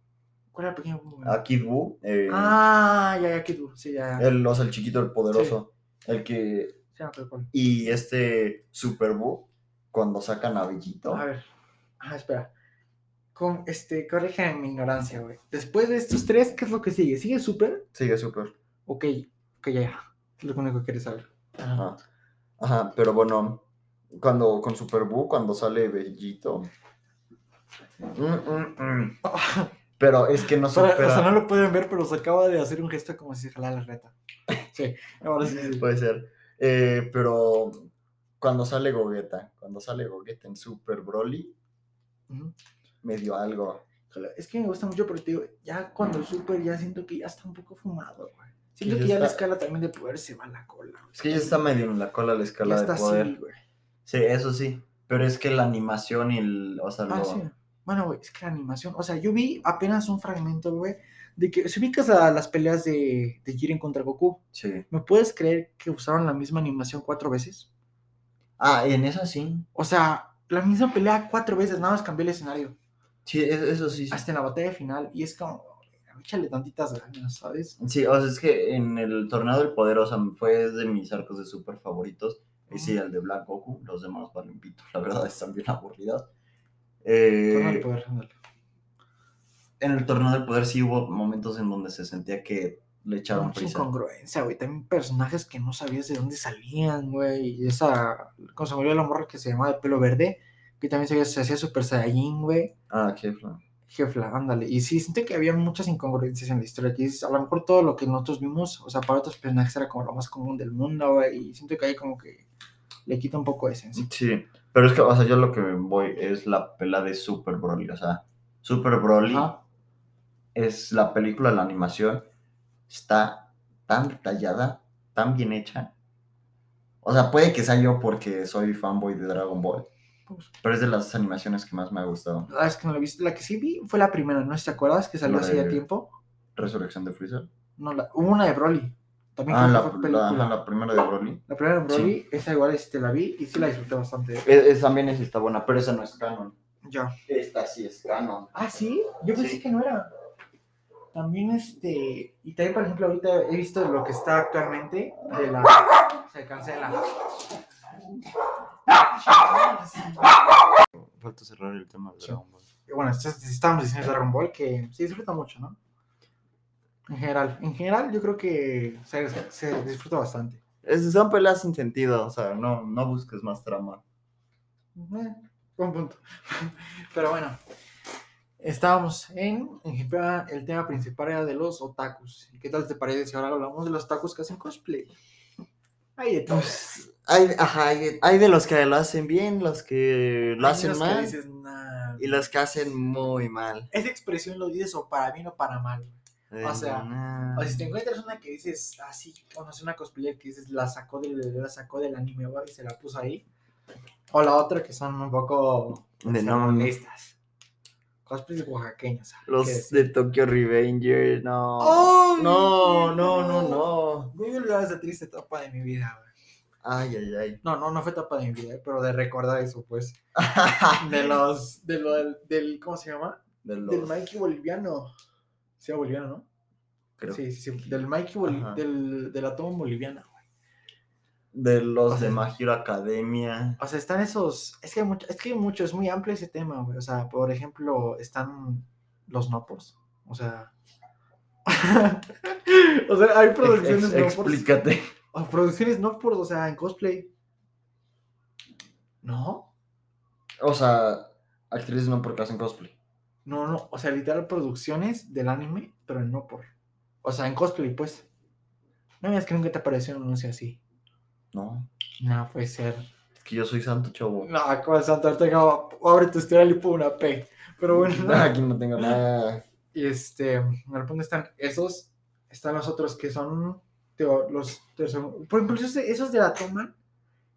[0.51, 1.21] ¿Cuál era el pequeño Buu?
[1.25, 3.75] A Kid Boo, eh, Ah, ya, ya, Kid Buu.
[3.75, 4.27] Sí, ya, ya.
[4.27, 5.73] el, o sea, el chiquito, el poderoso.
[6.07, 6.81] El que.
[6.93, 7.47] Sí, cuál.
[7.51, 9.47] Y este Super Boo,
[9.91, 11.15] cuando sacan a Bellito.
[11.15, 11.43] A ver.
[11.99, 12.51] Ah, espera.
[13.33, 15.39] Con, este, corrígeme mi ignorancia, güey.
[15.49, 17.17] Después de estos tres, ¿qué es lo que sigue?
[17.17, 17.87] ¿Sigue Super?
[17.93, 18.53] Sigue Super.
[18.85, 19.05] Ok,
[19.59, 19.99] ok, ya, ya.
[20.37, 21.27] Es lo único que quieres saber.
[21.57, 21.95] Ajá.
[22.59, 23.63] Ajá, pero bueno,
[24.19, 26.61] cuando con Super Boo, cuando sale Bellito.
[27.99, 29.19] Mm, mm, mm.
[29.97, 31.07] Pero es que no supera.
[31.07, 33.49] o sea, no lo pueden ver, pero se acaba de hacer un gesto como si
[33.49, 34.13] jalara la reta.
[34.73, 35.57] Sí, ahora sí.
[35.71, 35.77] sí.
[35.77, 36.31] Puede ser.
[36.57, 37.71] Eh, pero
[38.39, 41.53] cuando sale Gogeta, cuando sale Gogeta en Super Broly,
[42.29, 42.53] Ujú.
[43.03, 43.83] me dio algo.
[44.37, 47.19] Es que me gusta mucho, pero te digo, ya cuando el super ya siento que
[47.19, 48.49] ya está un poco fumado, güey.
[48.73, 50.91] Siento que ya la escala también de poder se va a la cola.
[50.91, 51.13] güey.
[51.13, 53.21] Es que ya está medio en la cola la Ya escala está de poder.
[53.27, 53.53] así, güey.
[54.11, 54.81] Sí, eso sí.
[55.07, 56.79] Pero es que la animación y el.
[56.83, 57.41] O sea, Ah, lo- sí.
[57.85, 60.97] Bueno, güey, es que la animación, o sea, yo vi apenas un fragmento, güey,
[61.37, 64.85] de que si ubicas a las peleas de, de Jiren contra Goku, sí.
[64.89, 67.71] ¿me puedes creer que usaron la misma animación cuatro veces?
[68.59, 69.57] Ah, en esa sí.
[69.73, 72.75] O sea, la misma pelea cuatro veces, nada más cambió el escenario.
[73.23, 74.07] Sí, es- eso sí.
[74.07, 74.13] sí.
[74.13, 75.63] Hasta en la batalla final, y es como,
[76.19, 77.79] échale tantitas ganas, ¿sabes?
[77.87, 81.11] Sí, o sea, es que en el torneo del poder, o sea, fue de mis
[81.13, 82.41] arcos de super favoritos.
[82.73, 84.83] Y sí, el de Black Goku, los demás valen pito.
[84.93, 86.23] La verdad, están bien aburridos.
[87.03, 88.29] Torneo del Eh, poder, ándale.
[89.79, 93.47] en el torneo del poder sí hubo momentos en donde se sentía que le echaron
[93.47, 93.79] Mucha prisa.
[93.79, 94.57] incongruencia, güey.
[94.57, 97.47] También personajes que no sabías de dónde salían, güey.
[97.61, 100.37] Y esa, ¿cómo se murió la morra que se llamaba de pelo verde?
[100.79, 102.75] Que también se, se hacía super saiyajin, güey.
[102.89, 103.59] Ah, qué fla.
[103.87, 104.69] Jefla, ándale.
[104.69, 106.93] Y sí, siento que había muchas incongruencias en la historia.
[106.93, 109.75] Que es- a lo mejor todo lo que nosotros vimos, o sea, para otros personajes
[109.75, 111.49] era como lo más común del mundo, güey.
[111.49, 112.45] Y siento que ahí como que
[113.05, 114.05] le quita un poco de esencia.
[114.09, 117.55] Sí, pero es que, o sea, yo lo que voy es la pela de Super
[117.57, 117.89] Broly.
[117.89, 118.23] O sea,
[118.61, 119.61] Super Broly Ajá.
[120.53, 122.23] es la película, la animación
[122.89, 123.53] está
[123.85, 124.81] tan detallada,
[125.13, 125.93] tan bien hecha.
[127.01, 129.87] O sea, puede que sea yo porque soy fanboy de Dragon Ball,
[130.27, 132.45] Pues, pero es de las animaciones que más me ha gustado.
[132.47, 133.23] verdad es que no la he visto.
[133.23, 134.55] La que sí vi fue la primera, ¿no?
[134.55, 135.09] ¿Te acuerdas?
[135.09, 136.09] Que salió hace ya tiempo.
[136.55, 137.47] Resurrección de Freezer.
[137.77, 138.93] No, la, hubo una de Broly.
[139.35, 140.29] También Ah, la, fue la, película.
[140.29, 141.43] ajá, la primera de Broly.
[141.47, 141.95] La primera de Sí.
[142.01, 144.33] Broly, esa igual este, la vi y sí la disfruté bastante.
[144.45, 146.53] E- es- también esa está buena, pero esa no es canon.
[146.89, 147.09] Ya.
[147.27, 148.47] Esta sí es canon.
[148.53, 149.61] Ah, sí, yo pensé Sí.
[149.61, 150.09] que no era.
[151.13, 152.35] También este.
[152.43, 155.63] Y también, por ejemplo, ahorita he visto lo que está actualmente de la.
[156.33, 156.91] Se cancela.
[161.19, 162.27] Falta cerrar el tema de Sí.
[162.27, 162.61] Dragon Ball.
[162.87, 165.75] Y bueno, estábamos diciendo Dragon Ball que se disfruta mucho, ¿no?
[167.09, 170.61] En general, en general yo creo que se, se disfruta bastante.
[170.83, 174.01] Es- son peleas sin sentido, o sea, no, no busques más trama.
[174.97, 175.35] Eh,
[175.77, 176.17] buen punto.
[177.13, 177.57] Pero bueno,
[178.59, 180.09] estábamos en, en
[180.49, 182.49] el tema principal era de los otakus.
[182.53, 185.07] ¿Y ¿Qué tal te parece si ahora hablamos de los otakus que hacen cosplay?
[186.15, 186.59] Hay de todo.
[186.59, 190.73] Pues, hay, ajá, hay, hay de los que lo hacen bien, los que lo Hay
[190.73, 192.17] hacen que mal dices, "Nah".
[192.19, 193.89] y los que hacen muy mal.
[193.91, 196.05] Esa expresión lo dices o para bien o para mal.
[196.51, 197.55] O sea.
[197.57, 200.69] O si te encuentras una que dices así, o no sé, una cosplayer que dices
[200.69, 203.45] la sacó del, la sacó del anime güey, y se la puso ahí.
[204.31, 206.85] O la otra que son un poco De no, no.
[208.23, 209.27] Cosplays oaxaqueños.
[209.27, 211.79] ¿sabes qué Los de Tokyo Revenger, no.
[211.81, 213.61] ¡Ay, no, no, no!
[213.61, 214.31] no, no.
[214.37, 216.31] Olvidar esa triste etapa de mi vida, güey.
[216.83, 217.59] Ay, ay, ay.
[217.63, 220.13] No, no, no fue etapa de mi vida, eh, pero de recordar eso, pues.
[221.09, 223.41] De los, de lo del, del- ¿cómo se llama?
[223.63, 225.07] De los, Del Mikey boliviano.
[225.81, 226.47] Sí, era boliviano, ¿no?
[227.15, 227.33] creo.
[227.33, 227.89] Sí, sí, sí.
[227.89, 228.39] Del Mikey
[228.75, 230.43] del, de la toma boliviana, güey.
[231.53, 233.77] De los O sea, de Hero Academia.
[233.81, 234.77] O sea, están esos.
[234.83, 236.97] Es que hay mucho, es que hay mucho, es muy amplio ese tema, güey.
[236.99, 238.85] O sea, por ejemplo, están
[239.27, 239.97] los Nopors.
[240.27, 240.71] O sea.
[243.09, 244.53] o sea, hay producciones Ex- Nopors.
[244.53, 245.01] explícate.
[245.31, 247.33] o producciones Nopors, o sea, en cosplay.
[249.23, 249.73] ¿No?
[250.61, 251.27] O sea,
[251.71, 253.00] actrices no porque hacen cosplay.
[253.45, 253.89] No, no.
[253.91, 256.65] O sea, literal producciones del anime, pero en Nopor.
[257.21, 258.27] O sea, en cosplay, pues.
[259.21, 260.79] No es que nunca te apareció un anuncio así.
[261.53, 261.87] No,
[262.21, 262.95] No, puede ser.
[263.35, 264.45] es que yo soy santo chavo.
[264.47, 265.59] No, como el Santo Ortega,
[266.03, 267.47] abre tu historial y pone una P.
[267.79, 268.33] Pero bueno.
[268.33, 269.65] Aquí no tengo nada.
[269.93, 272.09] Y este, en el punto están esos,
[272.49, 273.81] están los otros que son,
[274.17, 274.81] digo, los,
[275.49, 276.95] por ejemplo, esos de la toma,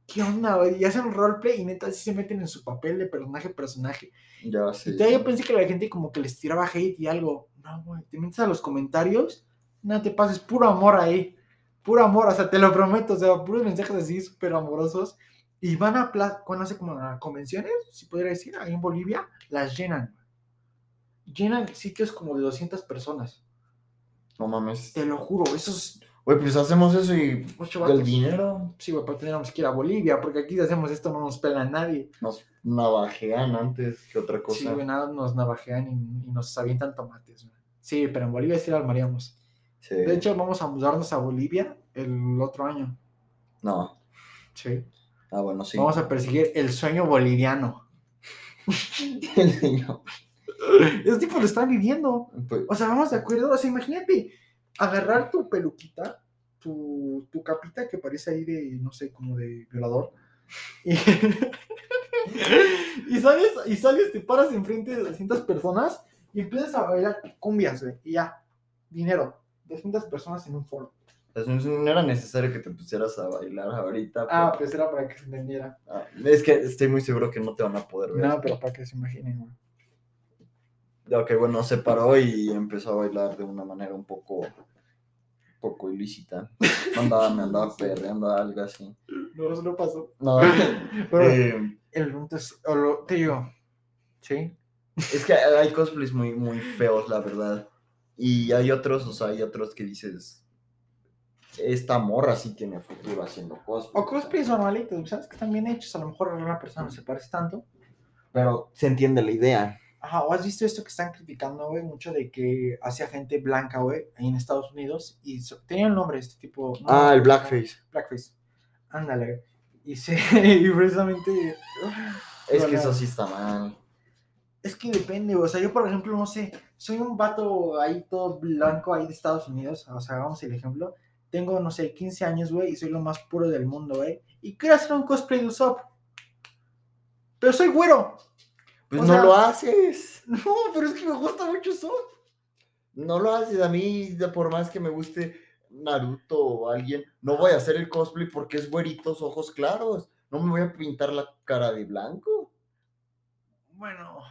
[0.06, 0.58] ¿qué onda?
[0.70, 4.12] Y hacen roleplay y neta sí se meten en su papel de personaje a personaje.
[4.42, 4.92] Ya Y sé.
[4.92, 7.48] todavía yo pensé que la gente como que les tiraba hate y algo.
[7.62, 9.46] No, güey, te metes a los comentarios,
[9.82, 11.36] no te pases, puro amor ahí.
[11.82, 15.18] Puro amor, o sea, te lo prometo, o sea, puros mensajes así súper amorosos.
[15.60, 16.10] Y van a,
[16.44, 20.14] cuando hace como convenciones, si pudiera decir, ahí en Bolivia, las llenan.
[21.26, 23.44] Llenan sitios como de 200 personas.
[24.38, 24.92] No mames.
[24.92, 28.04] Te lo juro, esos Güey, pues hacemos eso y ocho del vatos.
[28.06, 31.20] dinero Sí, güey, pero tendríamos que ir a Bolivia, porque aquí si hacemos esto no
[31.20, 32.10] nos pela nadie.
[32.20, 34.58] nos navajean antes que otra cosa.
[34.60, 37.54] Sí, güey, nada, nos navajean y, y nos avientan tomates, güey.
[37.80, 39.38] Sí, pero en Bolivia sí la armaríamos.
[39.80, 39.94] Sí.
[39.96, 42.96] De hecho, vamos a mudarnos a Bolivia el otro año.
[43.60, 43.98] No.
[44.54, 44.82] Sí.
[45.30, 45.76] Ah, bueno, sí.
[45.76, 47.86] Vamos a perseguir el sueño boliviano.
[49.36, 50.02] El niño.
[51.04, 52.30] Ese tipo lo están viviendo.
[52.48, 53.50] Pues, O sea, vamos de acuerdo.
[53.50, 54.32] O sea, imagínate
[54.78, 56.22] agarrar tu peluquita,
[56.58, 60.12] tu, tu capita que parece ahí de, no sé, como de violador.
[60.84, 60.92] Y,
[63.08, 67.82] y sales, y sales, te paras enfrente de 200 personas y empiezas a bailar cumbias,
[67.82, 67.94] güey.
[68.04, 68.42] Y ya,
[68.90, 69.40] dinero.
[69.66, 70.92] 200 personas en un foro.
[71.32, 74.26] pues, no era necesario que te pusieras a bailar ahorita.
[74.30, 75.78] Ah, pues era para que se entendiera.
[75.88, 78.26] ah, es que estoy muy seguro que no te van a poder ver.
[78.26, 79.50] No, pero para que se imaginen, güey.
[81.10, 84.50] Ok, bueno, se paró y empezó a bailar de una manera un poco, un
[85.60, 86.50] poco ilícita.
[86.96, 88.96] Andaba, me andaba perreando algo así.
[89.34, 90.12] No, eso no pasó.
[90.20, 90.38] No,
[91.10, 93.52] Pero eh, el punto es, o lo- te digo,
[94.20, 94.56] ¿sí?
[94.96, 97.68] es que hay cosplays muy, muy feos, la verdad.
[98.16, 100.46] Y hay otros, o sea, hay otros que dices,
[101.58, 104.02] esta morra sí tiene futuro haciendo cosplay.
[104.02, 105.26] O cosplays normalitos, ¿sabes?
[105.28, 105.94] Que están bien hechos.
[105.96, 107.64] A lo mejor a una persona no se parece tanto.
[108.32, 109.78] Pero se entiende la idea.
[110.04, 111.82] Ajá, ¿o has visto esto que están criticando, güey?
[111.82, 115.18] Mucho de que hacía gente blanca, güey, ahí en Estados Unidos.
[115.22, 116.74] Y so- tenía el nombre este tipo.
[116.82, 117.76] no, Ah, el blackface.
[117.90, 118.32] Blackface.
[118.90, 119.44] Ándale.
[119.84, 120.12] Y, se,
[120.60, 121.56] y precisamente.
[122.50, 123.76] Es que eso sí está mal.
[124.62, 125.46] Es que depende, güey.
[125.46, 129.12] O sea, yo, por ejemplo, no sé, soy un vato ahí todo blanco ahí de
[129.14, 129.86] Estados Unidos.
[129.88, 130.94] O sea, hagamos el ejemplo.
[131.30, 134.20] Tengo, no sé, 15 años, güey, y soy lo más puro del mundo, güey.
[134.42, 135.80] Y quiero hacer un cosplay de Usopp.
[137.38, 138.16] Pero soy güero.
[138.98, 140.22] Pues O no sea- lo haces.
[140.26, 141.92] No, pero es que me gusta mucho Usopp.
[142.94, 143.60] No lo haces.
[143.60, 147.88] A mí, por más que me guste Naruto o alguien, no voy a hacer el
[147.88, 150.08] cosplay porque es güeritos, ojos claros.
[150.30, 152.52] No me voy a pintar la cara de blanco.
[153.72, 154.22] Bueno,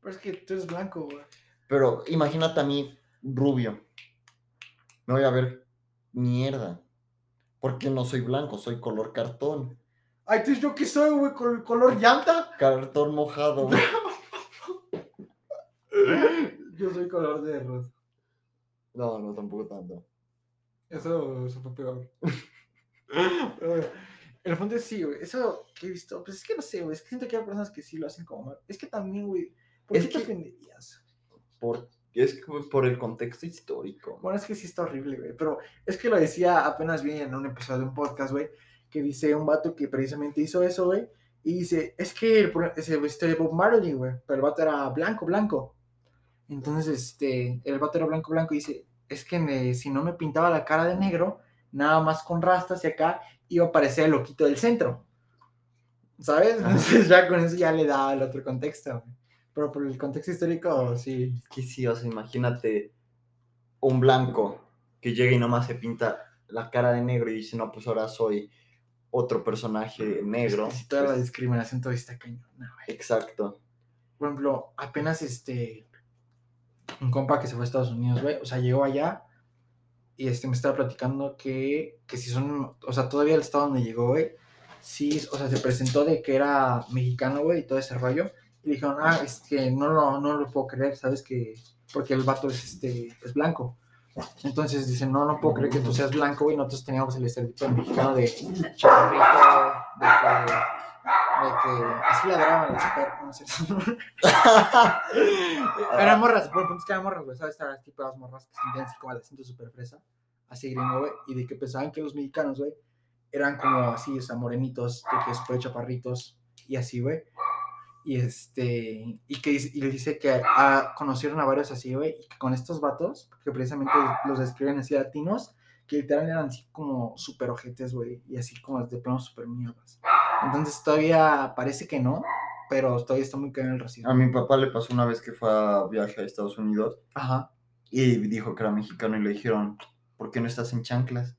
[0.00, 1.24] pero es que tú eres blanco, güey.
[1.66, 3.80] Pero imagínate a mí, rubio.
[5.06, 5.66] Me voy a ver
[6.12, 6.80] mierda.
[7.58, 9.78] Porque no soy blanco, soy color cartón.
[10.26, 12.50] Ay, entonces yo qué soy, güey, con el color llanta.
[12.58, 13.68] Cartón mojado.
[13.68, 13.78] güey.
[16.76, 17.92] Yo soy color de rosa.
[18.94, 20.04] No, no, tampoco tanto.
[20.88, 22.10] Eso, eso fue peor.
[23.08, 23.08] Bueno,
[24.44, 25.18] el fondo sí, güey.
[25.20, 26.94] Eso que he visto, pues es que no sé, güey.
[26.94, 28.58] Es que siento que hay personas que sí lo hacen como mal.
[28.66, 29.52] Es que también, güey.
[29.86, 31.00] ¿Por Es qué te ofenderías?
[31.58, 34.18] Por, es que por el contexto histórico.
[34.22, 35.36] Bueno, es que sí está horrible, güey.
[35.36, 38.48] Pero es que lo decía apenas vi en un episodio de un podcast, güey.
[38.94, 41.08] Que dice un vato que precisamente hizo eso, güey.
[41.42, 44.12] Y dice, es que el, se viste Bob Marley, güey.
[44.24, 45.74] Pero el vato era blanco, blanco.
[46.48, 48.54] Entonces, este, el vato era blanco, blanco.
[48.54, 51.40] Y dice, es que me- si no me pintaba la cara de negro,
[51.72, 55.04] nada más con rastas y acá, iba a parecer el loquito del centro.
[56.20, 56.60] ¿Sabes?
[56.60, 56.68] Ajá.
[56.70, 59.16] Entonces ya con eso ya le da el otro contexto, güey.
[59.52, 61.34] Pero por el contexto histórico, sí.
[61.36, 62.92] Es que sí, o sea, imagínate
[63.80, 64.60] un blanco
[65.00, 68.06] que llega y nomás se pinta la cara de negro y dice, no, pues ahora
[68.06, 68.50] soy
[69.16, 70.68] otro personaje negro.
[70.72, 72.96] Si toda la discriminación todavía está cañona, güey.
[72.96, 73.60] exacto.
[74.18, 75.86] Por ejemplo, apenas este.
[77.00, 78.36] Un compa que se fue a Estados Unidos, güey.
[78.42, 79.22] O sea, llegó allá
[80.16, 82.74] y este me estaba platicando que, que si son.
[82.84, 84.32] O sea, todavía el estado donde llegó, güey.
[84.80, 88.32] Sí, o sea, se presentó de que era mexicano, güey, y todo ese rollo.
[88.64, 91.22] Y dijeron, ah, es que no lo, no lo puedo creer, ¿sabes?
[91.22, 91.54] que
[91.92, 93.78] Porque el vato es, este, es blanco.
[94.44, 96.56] Entonces dicen, no, no puedo creer que tú seas blanco, güey.
[96.56, 98.26] Nosotros teníamos el estereotipo mexicano de
[98.76, 99.24] chaparrito,
[100.00, 100.12] de que,
[101.44, 101.70] de que
[102.08, 103.44] así ladraban los perros, no sé.
[106.00, 107.54] eran morras, por punto es que eran morras, güey, ¿sabes?
[107.54, 109.98] Estas tipo de morras que sentían así como el acento súper fresa,
[110.48, 112.72] así gringo, güey, y de que pensaban que los mexicanos, güey,
[113.32, 117.24] eran como así, o sea, morenitos, de que súper chaparritos, y así, güey.
[118.04, 120.42] Y este, y que y le dice que
[120.96, 123.92] conocieron a varios así, güey, y que con estos vatos, que precisamente
[124.26, 128.84] los describen así latinos, que literal eran así como súper ojetes, güey, y así como
[128.84, 130.00] de plano súper mierdas.
[130.44, 132.22] Entonces todavía parece que no,
[132.68, 134.10] pero todavía está muy cañón el racismo.
[134.10, 137.52] A mi papá le pasó una vez que fue a viaje a Estados Unidos Ajá.
[137.90, 139.78] y dijo que era mexicano y le dijeron,
[140.16, 141.36] ¿por qué no estás en chanclas?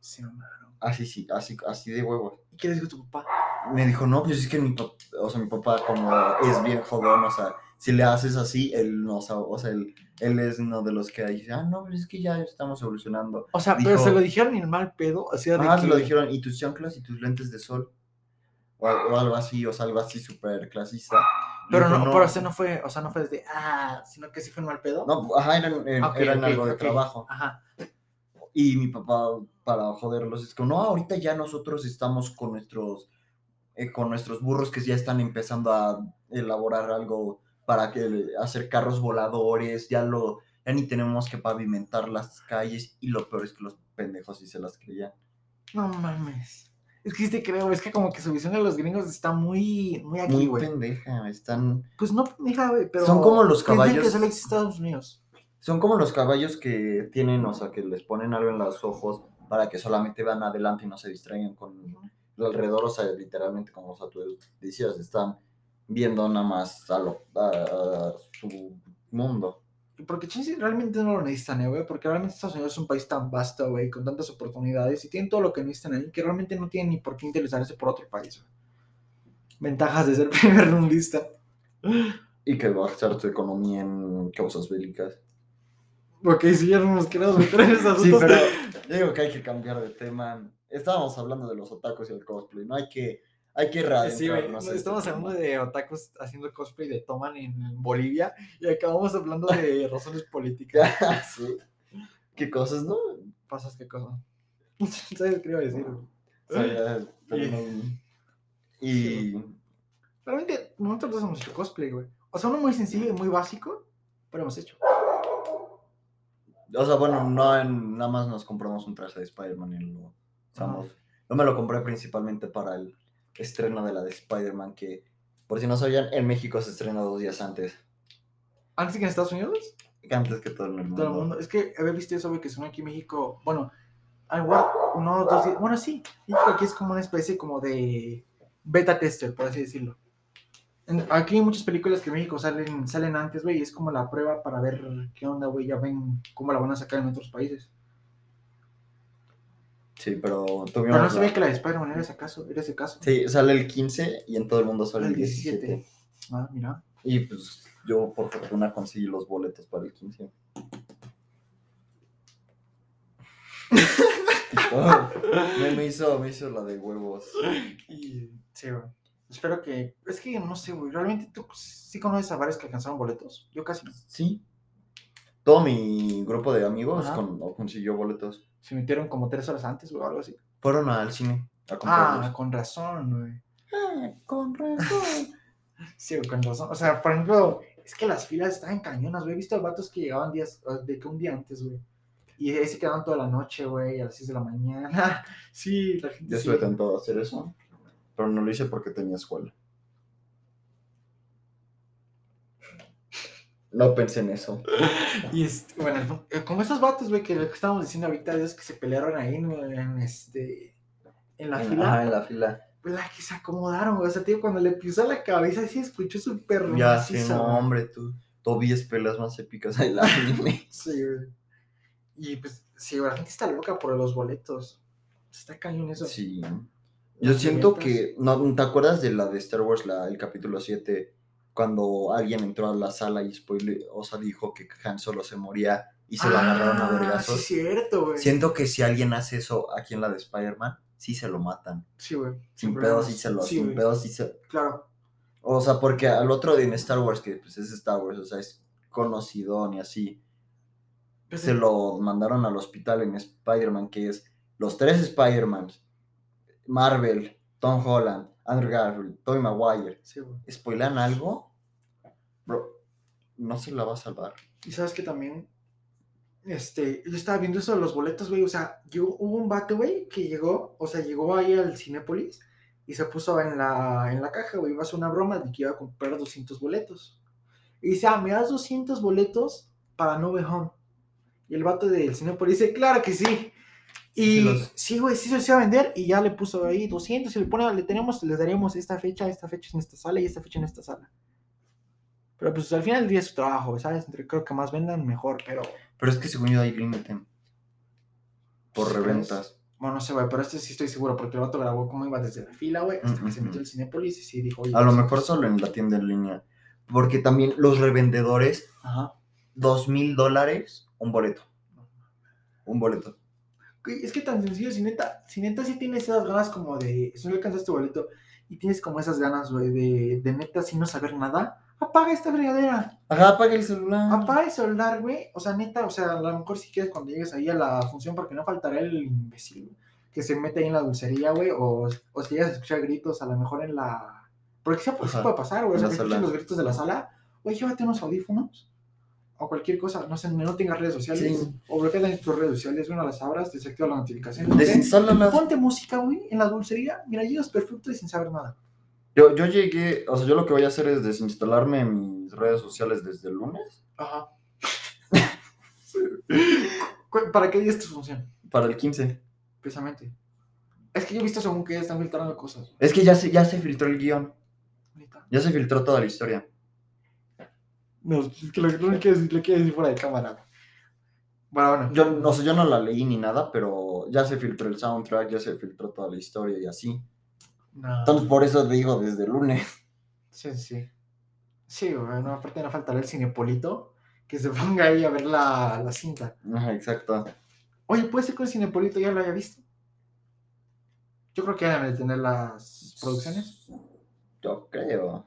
[0.00, 0.63] Sí, mamaron.
[0.84, 2.34] Así, sí, así, así de huevos.
[2.52, 3.26] ¿Y qué le dijo tu papá?
[3.72, 4.92] Me dijo, no, pues es que mi papá,
[5.22, 6.10] o sea, mi papá como
[6.46, 9.94] es bien jodón, o sea, si le haces así, él no, sabe, o sea, él,
[10.20, 13.46] él es uno de los que dice, ah, no, pues es que ya estamos evolucionando.
[13.52, 16.28] O sea, pero se lo dijeron en mal pedo, así de Ah, se lo dijeron,
[16.30, 17.90] y tus chanclas y tus lentes de sol.
[18.76, 21.24] O, al- o algo así, o sea, algo así súper clasista.
[21.70, 24.30] Pero dijo, no, pero o sea, no fue, o sea, no fue desde, ah, sino
[24.30, 25.06] que sí fue en mal pedo.
[25.06, 27.26] No, ajá, eran, eran ok, algo de trabajo.
[27.30, 27.62] Ajá.
[28.54, 29.30] Y mi papá,
[29.64, 33.10] para joderlos, es que no, ahorita ya nosotros estamos con nuestros,
[33.74, 39.00] eh, con nuestros burros que ya están empezando a elaborar algo para que, hacer carros
[39.00, 43.64] voladores, ya lo, ya ni tenemos que pavimentar las calles, y lo peor es que
[43.64, 45.12] los pendejos sí se las creían.
[45.74, 46.70] No mames.
[47.02, 49.32] Es que sí te creo, es que como que su visión de los gringos está
[49.32, 53.04] muy, muy aquí, Muy pendeja, están, Pues no pendeja, güey, pero.
[53.04, 55.23] Son como los caballos- que solo existe Estados Unidos.
[55.64, 59.22] Son como los caballos que tienen, o sea, que les ponen algo en los ojos
[59.48, 61.74] para que solamente vean adelante y no se distraigan con
[62.36, 64.20] lo alrededor, o sea, literalmente como o sea, tú
[64.60, 65.38] decías, están
[65.88, 68.76] viendo nada más a, lo- a- a su
[69.10, 69.62] mundo.
[70.06, 70.26] Porque
[70.58, 71.86] realmente no lo necesitan, eh, güey.
[71.86, 75.30] Porque realmente Estados Unidos es un país tan vasto, güey, con tantas oportunidades y tienen
[75.30, 78.08] todo lo que necesitan ahí, que realmente no tienen ni por qué interesarse por otro
[78.10, 78.50] país, güey.
[79.60, 81.22] Ventajas de ser primer rundista.
[82.44, 85.18] Y que va a gastar tu economía en causas bélicas.
[86.24, 88.20] Ok, si ya no nos queremos meter en esos Sí, asuntos.
[88.20, 88.34] pero
[88.88, 90.50] yo digo que hay que cambiar de tema.
[90.70, 92.74] Estábamos hablando de los otakus y el cosplay, ¿no?
[92.76, 93.20] Hay que,
[93.54, 98.66] hay que Sí, este estamos hablando de otakus haciendo cosplay de Toman en Bolivia y
[98.68, 100.90] acabamos hablando de razones políticas.
[101.36, 101.58] sí.
[102.34, 102.96] ¿Qué cosas, no?
[103.48, 104.18] Pasas qué cosa.
[105.16, 105.86] ¿Sabes qué iba a decir?
[106.48, 107.82] pero no-
[108.80, 109.34] Y
[110.24, 112.06] Realmente nosotros hemos hecho cosplay, güey.
[112.30, 113.84] O sea, uno muy sencillo y muy básico,
[114.30, 114.76] pero hemos hecho.
[116.76, 120.12] O sea, bueno, no en, nada más nos compramos un traje de Spider-Man y lo
[120.52, 120.96] usamos.
[121.28, 122.96] Yo me lo compré principalmente para el
[123.36, 125.04] estreno de la de Spider-Man, que
[125.46, 127.78] por si no sabían, en México se estrena dos días antes.
[128.76, 129.76] Antes que en Estados Unidos,
[130.10, 130.96] Antes que todo en el mundo.
[130.96, 131.38] todo el mundo.
[131.38, 133.40] Es que había visto eso, que son aquí en México.
[133.44, 133.70] Bueno,
[134.28, 135.58] ah, igual, uno, dos días.
[135.60, 136.02] Bueno, sí.
[136.26, 138.24] México aquí es como una especie como de
[138.62, 139.96] beta tester, por así decirlo.
[141.10, 144.10] Aquí hay muchas películas que en México salen, salen antes, güey, y es como la
[144.10, 144.82] prueba para ver
[145.14, 147.70] qué onda, güey, ya ven cómo la van a sacar en otros países.
[149.96, 150.72] Sí, pero tuvimos.
[150.74, 152.98] Pero no la- sabía que la de Spider-Man era ese caso, era ese caso.
[153.00, 155.66] Sí, sale el 15 y en todo el mundo sale el el 17.
[155.66, 155.88] 17.
[156.32, 156.82] Ah, mira.
[157.02, 160.30] Y pues yo por fortuna conseguí los boletos para el 15.
[164.72, 165.08] Oh,
[165.60, 167.24] me, me hizo, me hizo la de huevos.
[167.88, 168.82] Y sí, güey.
[169.28, 169.96] Espero que.
[170.06, 170.90] Es que no sé, güey.
[170.92, 173.48] Realmente tú sí conoces a varios que alcanzaron boletos.
[173.54, 173.92] Yo casi no.
[174.06, 174.44] Sí.
[175.42, 177.16] Todo mi grupo de amigos Ajá.
[177.16, 178.46] con- consiguió boletos.
[178.60, 180.36] Se metieron como tres horas antes, güey, o algo así.
[180.60, 183.42] Fueron al cine a Ah, con razón, güey.
[183.72, 185.28] Ah, con razón.
[185.96, 186.68] Sí, con razón.
[186.70, 189.34] O sea, por ejemplo, es que las filas estaban cañonas, güey.
[189.34, 191.78] He visto vatos que llegaban días, de que un día antes, güey.
[192.38, 195.24] Y ahí se quedaban toda la noche, güey, a las 6 de la mañana.
[195.52, 196.48] Sí, la gente Yo sí.
[196.48, 197.54] estuve tentado a hacer eso,
[198.16, 199.52] pero no lo hice porque tenía escuela.
[203.72, 204.62] No pensé en eso.
[205.32, 208.56] Y este, bueno, como esos vatos, güey, que lo que estábamos diciendo ahorita, de esos
[208.56, 210.76] que se pelearon ahí en, en este.
[211.38, 211.86] En la En- fila.
[211.88, 212.60] ajá, en la fila.
[212.80, 214.08] Pues la que se acomodaron, güey.
[214.08, 217.56] O sea, tío, cuando le pisó la cabeza, sí escuchó súper Ya, sí, no, güey.
[217.56, 218.14] hombre, tú.
[218.42, 220.66] Tobias pelas más épicas del anime.
[220.68, 221.28] Sí, güey.
[222.16, 224.80] Y pues, sí, güey, la gente está loca por los boletos.
[225.32, 226.04] Está cañón eso.
[226.06, 226.42] Sí.
[227.20, 228.14] Yo siento que.
[228.18, 231.14] ¿No, ¿Te acuerdas de la de Star Wars, la, el capítulo 7?
[231.52, 235.36] Cuando alguien entró a la sala y spoiler, o sea, dijo que Han Solo se
[235.36, 237.40] moría y se lo agarraron a Ah, vergazos.
[237.40, 238.18] Sí, cierto, güey.
[238.18, 241.86] Siento que si alguien hace eso aquí en la de Spider-Man, sí se lo matan.
[241.96, 242.32] Sí, güey.
[242.56, 242.96] Sin problemas.
[243.04, 243.42] pedos sí se lo.
[243.42, 243.76] Sí, sin güey.
[243.76, 244.36] pedos sí se.
[244.48, 244.88] Claro.
[245.42, 248.24] O sea, porque al otro de en Star Wars, que pues es Star Wars, o
[248.24, 250.22] sea, es conocido y así,
[251.28, 254.24] Pues, se lo mandaron al hospital en Spider-Man, que es
[254.58, 255.83] los tres Spider-Mans,
[256.66, 260.00] Marvel, Tom Holland, Andrew Garfield, Tobey Maguire.
[260.02, 260.20] Sí.
[260.50, 261.54] ¿Spoilan algo?
[262.44, 262.82] Bro,
[263.38, 264.34] no se la va a salvar.
[264.64, 265.48] Y sabes que también,
[266.44, 269.76] este, yo estaba viendo eso de los boletos, güey, o sea, llegó, hubo un vato,
[269.76, 272.40] güey, que llegó, o sea, llegó ahí al Cinépolis
[272.86, 275.50] y se puso en la, en la caja, güey, iba a hacer una broma de
[275.50, 277.18] que iba a comprar 200 boletos.
[277.80, 280.70] Y dice, ah, ¿me das 200 boletos para No Way Home?
[281.48, 283.52] Y el vato del Cinépolis dice, claro que sí.
[284.16, 287.34] Y los- sí, güey, sí se iba a vender y ya le puso ahí 200
[287.34, 290.24] y le pone, le tenemos, les daremos esta fecha, esta fecha en esta sala y
[290.26, 291.10] esta fecha en esta sala.
[292.38, 294.06] Pero pues al final del día es su trabajo, ¿sabes?
[294.06, 295.62] Entre- Creo que más vendan mejor, pero
[295.98, 297.18] Pero es que según yo hay límite
[298.72, 299.06] por ¿Sí crees?
[299.06, 299.58] reventas.
[299.78, 302.20] Bueno, no sé, güey, pero este sí estoy seguro porque el vato grabó cómo iba
[302.20, 304.80] desde la fila, güey, hasta que se metió el Cinépolis y sí dijo, oye, A
[304.80, 306.44] lo pues, mejor solo en la tienda en línea.
[306.92, 308.68] Porque también los revendedores,
[309.54, 311.42] dos mil dólares, un boleto.
[312.64, 313.18] Un boleto.
[313.86, 317.28] Es que tan sencillo, si neta, si neta sí tienes esas ganas como de, si
[317.28, 318.08] no alcanzas tu boleto
[318.48, 322.32] y tienes como esas ganas, güey, de, de neta sin no saber nada, apaga esta
[322.32, 324.08] fregadera, Ajá, apaga el celular.
[324.12, 327.10] apaga el celular, güey, o sea, neta, o sea, a lo mejor si quieres cuando
[327.10, 329.76] llegues ahí a la función, porque no faltará el imbécil
[330.12, 333.20] que se mete ahí en la dulcería, güey, o, o si llegas a escuchar gritos,
[333.20, 334.28] a lo mejor en la,
[334.62, 336.22] porque sí, pues, puede pasar, güey, o sea, que escuches sala.
[336.22, 337.10] los gritos de la sala,
[337.42, 338.68] güey, llévate unos audífonos.
[339.44, 341.38] O cualquier cosa, no sé, no tengas redes sociales.
[341.38, 341.52] Sí.
[341.68, 344.56] O bloquea tus redes sociales, no las abras, desactiva las notificaciones.
[344.56, 345.30] Desinstalalas.
[345.34, 347.02] Ponte música, güey, en la dulcería.
[347.08, 348.56] Mira, llegas perfecto y sin saber nada.
[349.14, 352.60] Yo, yo llegué, o sea, yo lo que voy a hacer es desinstalarme mis redes
[352.60, 354.28] sociales desde el lunes Ajá.
[357.10, 358.26] ¿Cu- ¿Para qué día es tu función?
[358.50, 359.20] para el 15.
[359.60, 360.12] Precisamente.
[360.92, 362.72] Es que yo he visto según que ya están filtrando cosas.
[362.78, 364.32] Es que ya se, ya se filtró el guion,
[365.30, 366.46] ya se filtró toda la historia.
[368.04, 370.46] No, es que lo que no quiero decir, lo quiero decir fuera de cámara.
[371.50, 371.92] Bueno, bueno.
[371.92, 375.30] Yo, no sé, yo no la leí ni nada, pero ya se filtró el soundtrack,
[375.30, 377.00] ya se filtró toda la historia y así.
[377.72, 378.00] No.
[378.00, 379.66] Entonces, por eso digo desde el lunes.
[380.30, 380.90] Sí, sí.
[381.66, 383.94] Sí, güey, no, aparte no faltará el cinepolito
[384.28, 386.36] que se ponga ahí a ver la, la cinta.
[386.54, 387.24] Ajá, exacto.
[387.86, 389.62] Oye, puede ser que el cinepolito ya lo haya visto.
[391.34, 393.66] Yo creo que deben de tener las producciones.
[394.42, 395.26] Yo creo.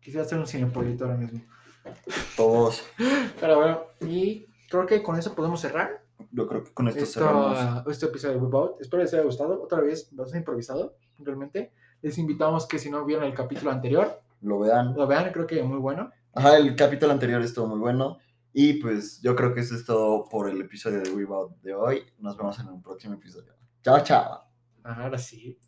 [0.00, 1.42] Quisiera hacer un cinepolito ahora mismo.
[2.36, 2.82] Todos.
[3.40, 7.20] Pero bueno, y creo que con eso podemos cerrar Yo creo que con esto esto,
[7.20, 7.86] cerramos.
[7.88, 9.62] este episodio de Whip Espero les haya gustado.
[9.62, 11.72] Otra vez, bastante improvisado, realmente.
[12.00, 14.94] Les invitamos que si no vieron el capítulo anterior, Lo vean.
[14.96, 16.10] lo vean, creo que muy bueno.
[16.34, 18.18] Ajá, el capítulo anterior estuvo muy bueno.
[18.54, 22.02] Y pues yo creo que eso es todo por el episodio de Weebout de hoy.
[22.18, 23.54] Nos vemos en un próximo episodio.
[23.82, 24.40] Chao, chao.
[24.82, 25.58] Ahora sí.